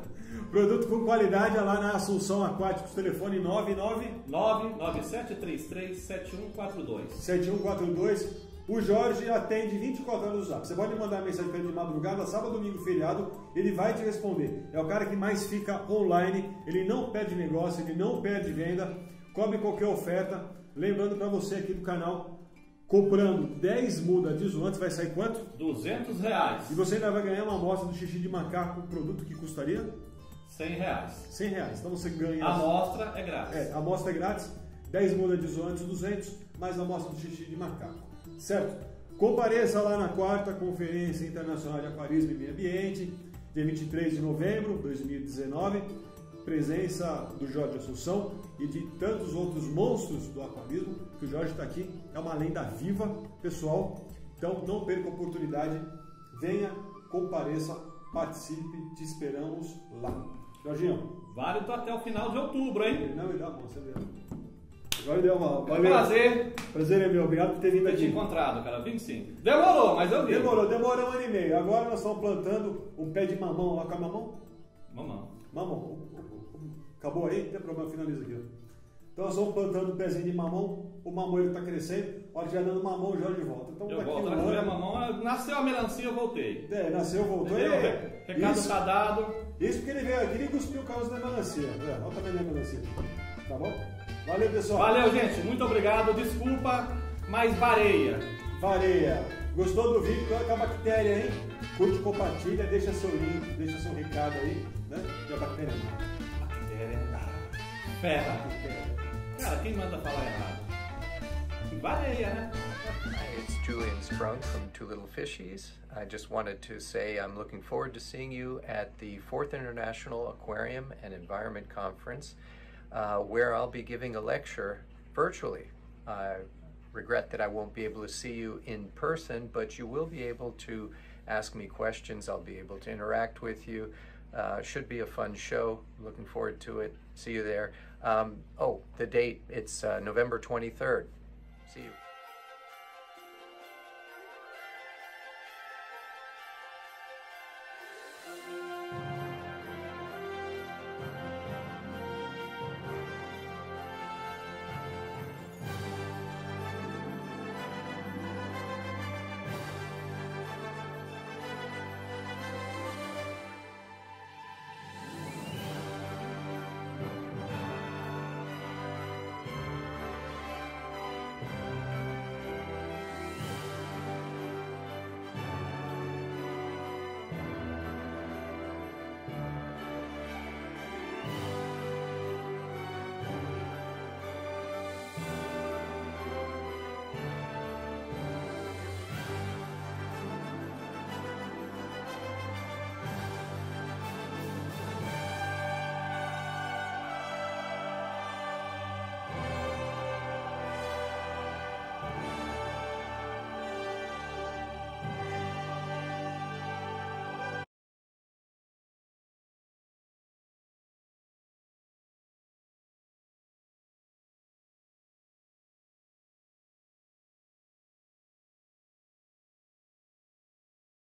produto 0.50 0.88
com 0.88 1.04
qualidade 1.04 1.58
é 1.58 1.62
lá 1.62 1.82
na 1.82 1.92
Assunção 1.92 2.46
Aquáticos, 2.46 2.94
telefone 2.94 3.38
99 3.38 4.06
997337142. 4.30 7.10
7142. 7.10 8.49
O 8.70 8.80
Jorge 8.80 9.28
atende 9.28 9.80
24 9.80 10.28
horas 10.28 10.38
no 10.38 10.46
zap. 10.46 10.68
Você 10.68 10.76
pode 10.76 10.94
mandar 10.94 11.24
mensagem 11.24 11.50
para 11.50 11.60
ele 11.60 11.70
de 11.70 11.74
madrugada, 11.74 12.24
sábado, 12.28 12.54
domingo, 12.54 12.78
feriado, 12.78 13.32
ele 13.56 13.72
vai 13.72 13.96
te 13.96 14.04
responder. 14.04 14.64
É 14.72 14.80
o 14.80 14.86
cara 14.86 15.08
que 15.08 15.16
mais 15.16 15.48
fica 15.48 15.92
online, 15.92 16.56
ele 16.68 16.88
não 16.88 17.10
perde 17.10 17.34
negócio, 17.34 17.84
ele 17.84 17.98
não 17.98 18.22
perde 18.22 18.52
venda, 18.52 18.96
cobre 19.34 19.58
qualquer 19.58 19.88
oferta. 19.88 20.52
Lembrando 20.76 21.16
para 21.16 21.26
você 21.26 21.56
aqui 21.56 21.74
do 21.74 21.82
canal, 21.82 22.42
comprando 22.86 23.60
10 23.60 24.02
mudas 24.02 24.40
desoantes 24.40 24.80
vai 24.80 24.92
sair 24.92 25.16
quanto? 25.16 25.40
200 25.58 26.20
reais. 26.20 26.70
E 26.70 26.76
você 26.76 26.96
ainda 26.96 27.10
vai 27.10 27.24
ganhar 27.24 27.46
uma 27.46 27.56
amostra 27.56 27.90
do 27.90 27.96
xixi 27.96 28.20
de 28.20 28.30
macaco, 28.30 28.84
produto 28.84 29.26
que 29.26 29.34
custaria 29.34 29.92
100 30.48 30.70
reais. 30.76 31.14
100 31.32 31.50
reais. 31.50 31.80
Então 31.80 31.90
você 31.90 32.12
ganha... 32.12 32.46
A 32.46 32.54
amostra 32.54 33.14
é 33.16 33.24
grátis. 33.24 33.56
É, 33.56 33.72
a 33.74 33.78
amostra 33.78 34.12
é 34.12 34.14
grátis, 34.14 34.52
10 34.92 35.18
mudas 35.18 35.42
de 35.42 35.48
zoantes, 35.48 35.84
200, 35.84 36.36
mais 36.60 36.80
a 36.80 36.84
amostra 36.84 37.12
do 37.12 37.20
xixi 37.20 37.46
de 37.46 37.56
macaco. 37.56 38.09
Certo? 38.40 38.88
Compareça 39.18 39.82
lá 39.82 39.98
na 39.98 40.08
quarta 40.08 40.54
Conferência 40.54 41.28
Internacional 41.28 41.82
de 41.82 41.88
Aquarismo 41.88 42.32
e 42.32 42.36
Meio 42.36 42.52
Ambiente, 42.52 43.14
dia 43.54 43.66
23 43.66 44.14
de 44.14 44.22
novembro 44.22 44.78
de 44.78 44.84
2019. 44.84 45.84
Presença 46.46 47.30
do 47.38 47.46
Jorge 47.46 47.78
Assunção 47.78 48.32
e 48.58 48.66
de 48.66 48.82
tantos 48.98 49.36
outros 49.36 49.66
monstros 49.68 50.28
do 50.28 50.42
aquarismo, 50.42 50.96
que 51.20 51.26
o 51.26 51.30
Jorge 51.30 51.52
está 51.52 51.64
aqui, 51.64 51.88
é 52.14 52.18
uma 52.18 52.34
lenda 52.34 52.64
viva, 52.64 53.08
pessoal. 53.42 54.08
Então 54.38 54.64
não 54.66 54.86
perca 54.86 55.10
a 55.10 55.12
oportunidade, 55.12 55.80
venha, 56.40 56.72
compareça, 57.12 57.76
participe, 58.14 58.96
te 58.96 59.04
esperamos 59.04 59.76
lá. 60.02 60.26
Jorginho, 60.64 61.20
Válido 61.36 61.72
até 61.72 61.94
o 61.94 62.00
final 62.00 62.32
de 62.32 62.38
outubro, 62.38 62.84
hein? 62.84 63.14
não 63.16 63.28
me 63.28 63.38
dá 63.38 63.50
mão, 63.50 63.62
você 63.62 63.80
deu. 63.82 64.29
Agora 65.10 65.22
deu 65.22 65.36
uma. 65.36 65.48
É 65.48 65.80
um 65.80 65.82
prazer 65.82 66.54
Prazer 66.72 67.02
é 67.02 67.08
meu, 67.08 67.24
obrigado 67.26 67.54
por 67.54 67.60
ter 67.62 67.72
vindo 67.72 67.86
ter 67.86 67.96
te 67.96 68.04
aqui. 68.04 68.12
encontrado, 68.12 68.64
cara. 68.64 68.80
25. 68.84 69.42
Demorou, 69.42 69.96
mas 69.96 70.12
eu 70.12 70.26
vi. 70.26 70.34
Demorou, 70.34 70.68
demorou 70.68 71.06
um 71.10 71.12
ano 71.14 71.22
e 71.24 71.28
meio. 71.30 71.58
Agora 71.58 71.86
nós 71.90 72.00
estamos 72.00 72.20
plantando 72.20 72.84
um 72.98 73.12
pé 73.12 73.26
de 73.26 73.36
mamão 73.40 73.76
lá 73.76 73.86
com 73.86 73.94
a 73.94 74.00
mamão. 74.00 74.34
Mamão. 74.94 75.28
Mamão. 75.52 75.98
Acabou 77.00 77.26
aí? 77.28 77.44
Não 77.46 77.52
tem 77.52 77.60
problema, 77.62 77.90
finaliza 77.90 78.22
aqui. 78.22 78.36
ó. 78.36 78.60
Então 79.14 79.26
nós 79.26 79.34
estamos 79.34 79.54
plantando 79.54 79.94
um 79.94 79.98
pezinho 79.98 80.26
de 80.26 80.34
mamão, 80.34 80.86
o 81.04 81.12
mamão 81.12 81.46
está 81.48 81.62
crescendo, 81.62 82.24
a 82.36 82.44
que 82.46 82.54
já 82.54 82.62
dando 82.62 82.82
mamão, 82.84 83.12
o 83.12 83.18
Jorge 83.20 83.42
volta. 83.42 83.72
Então 83.76 83.90
Eu 83.90 83.98
daqui 83.98 84.10
volto. 84.12 84.28
um 84.30 84.44
colher 84.44 84.60
ano. 84.60 84.68
mamão, 84.72 85.24
nasceu 85.24 85.58
a 85.58 85.64
melancia, 85.64 86.06
eu 86.06 86.14
voltei. 86.14 86.68
É, 86.72 86.90
nasceu, 86.90 87.24
voltou. 87.24 87.58
É, 87.58 88.22
Recado 88.28 88.54
isso, 88.58 88.68
tá 88.70 88.80
dado. 88.86 89.26
isso 89.60 89.80
porque 89.80 89.92
ele 89.92 90.06
veio 90.08 90.22
aqui 90.22 90.44
e 90.44 90.48
cuspiu 90.48 90.82
o 90.82 90.86
caos 90.86 91.10
da 91.10 91.18
melancia. 91.18 91.68
É, 91.68 91.98
olha 92.00 92.08
o 92.08 92.12
tamanho 92.12 92.36
da 92.36 92.44
melancia. 92.44 92.80
Tá 93.48 93.58
bom? 93.58 93.74
Valeu, 94.30 94.50
pessoal. 94.52 94.80
Valeu, 94.80 95.12
gente. 95.12 95.42
Muito 95.42 95.66
obrigado. 95.66 96.14
Desculpa, 96.14 96.88
mas 97.28 97.56
vareia. 97.56 98.20
Vareia. 98.62 99.26
Gostou 99.56 99.94
do 99.94 100.02
vídeo? 100.02 100.28
Olha 100.32 100.46
com 100.46 100.54
a 100.54 100.68
bactéria, 100.68 101.26
hein? 101.26 101.32
Curte, 101.76 101.98
compartilha, 102.00 102.64
deixa 102.68 102.94
seu 102.94 103.10
link, 103.10 103.58
deixa 103.58 103.80
seu 103.80 103.92
recado 103.94 104.36
aí, 104.36 104.64
né? 104.88 104.98
E 105.28 105.34
a 105.34 105.38
bactéria 105.38 105.74
não. 105.74 106.48
Bactéria. 106.48 107.00
Ferra. 108.02 108.48
Cara, 109.42 109.60
quem 109.64 109.74
manda 109.74 109.98
falar 109.98 110.24
errado? 110.24 110.60
Vareia, 111.82 112.34
né? 112.34 112.52
Hi, 113.06 113.42
it's 113.42 113.56
Julian 113.66 114.00
Sprung 114.02 114.40
from 114.42 114.62
Two 114.74 114.86
Little 114.86 115.08
Fishies. 115.08 115.72
I 115.96 116.06
just 116.06 116.30
wanted 116.30 116.62
to 116.62 116.80
say 116.80 117.18
I'm 117.18 117.36
looking 117.36 117.62
forward 117.64 117.96
to 117.96 118.00
seeing 118.00 118.32
you 118.32 118.62
at 118.68 118.96
the 119.00 119.18
Fourth 119.30 119.56
International 119.56 120.30
Aquarium 120.30 120.94
and 121.04 121.14
Environment 121.16 121.68
Conference, 121.68 122.36
uh, 122.92 123.18
where 123.18 123.56
I'll 123.56 123.70
be 123.70 123.84
giving 123.84 124.16
a 124.16 124.22
lecture 124.22 124.82
virtually. 125.14 125.66
I 126.08 126.36
regret 126.92 127.30
that 127.32 127.42
I 127.42 127.48
won't 127.48 127.74
be 127.74 127.86
able 127.86 128.02
to 128.02 128.10
see 128.10 128.34
you 128.34 128.62
in 128.66 128.86
person, 128.96 129.50
but 129.54 129.78
you 129.78 129.86
will 129.86 130.06
be 130.06 130.24
able 130.24 130.52
to 130.60 130.92
ask 131.28 131.56
me 131.56 131.68
questions. 131.68 132.28
I'll 132.28 132.40
be 132.40 132.58
able 132.58 132.78
to 132.80 132.92
interact 132.92 133.42
with 133.42 133.68
you. 133.68 133.94
Uh, 134.36 134.62
should 134.62 134.88
be 134.88 135.00
a 135.00 135.06
fun 135.06 135.34
show. 135.34 135.80
Looking 136.04 136.26
forward 136.26 136.60
to 136.62 136.80
it. 136.82 136.96
See 137.16 137.32
you 137.32 137.44
there. 137.44 137.74
Um, 138.04 138.38
oh, 138.60 138.82
the 138.98 139.06
date, 139.06 139.42
it's 139.50 139.84
uh, 139.84 140.00
November 140.00 140.40
23rd. 140.40 141.06
See 141.74 141.82
you. 141.82 141.99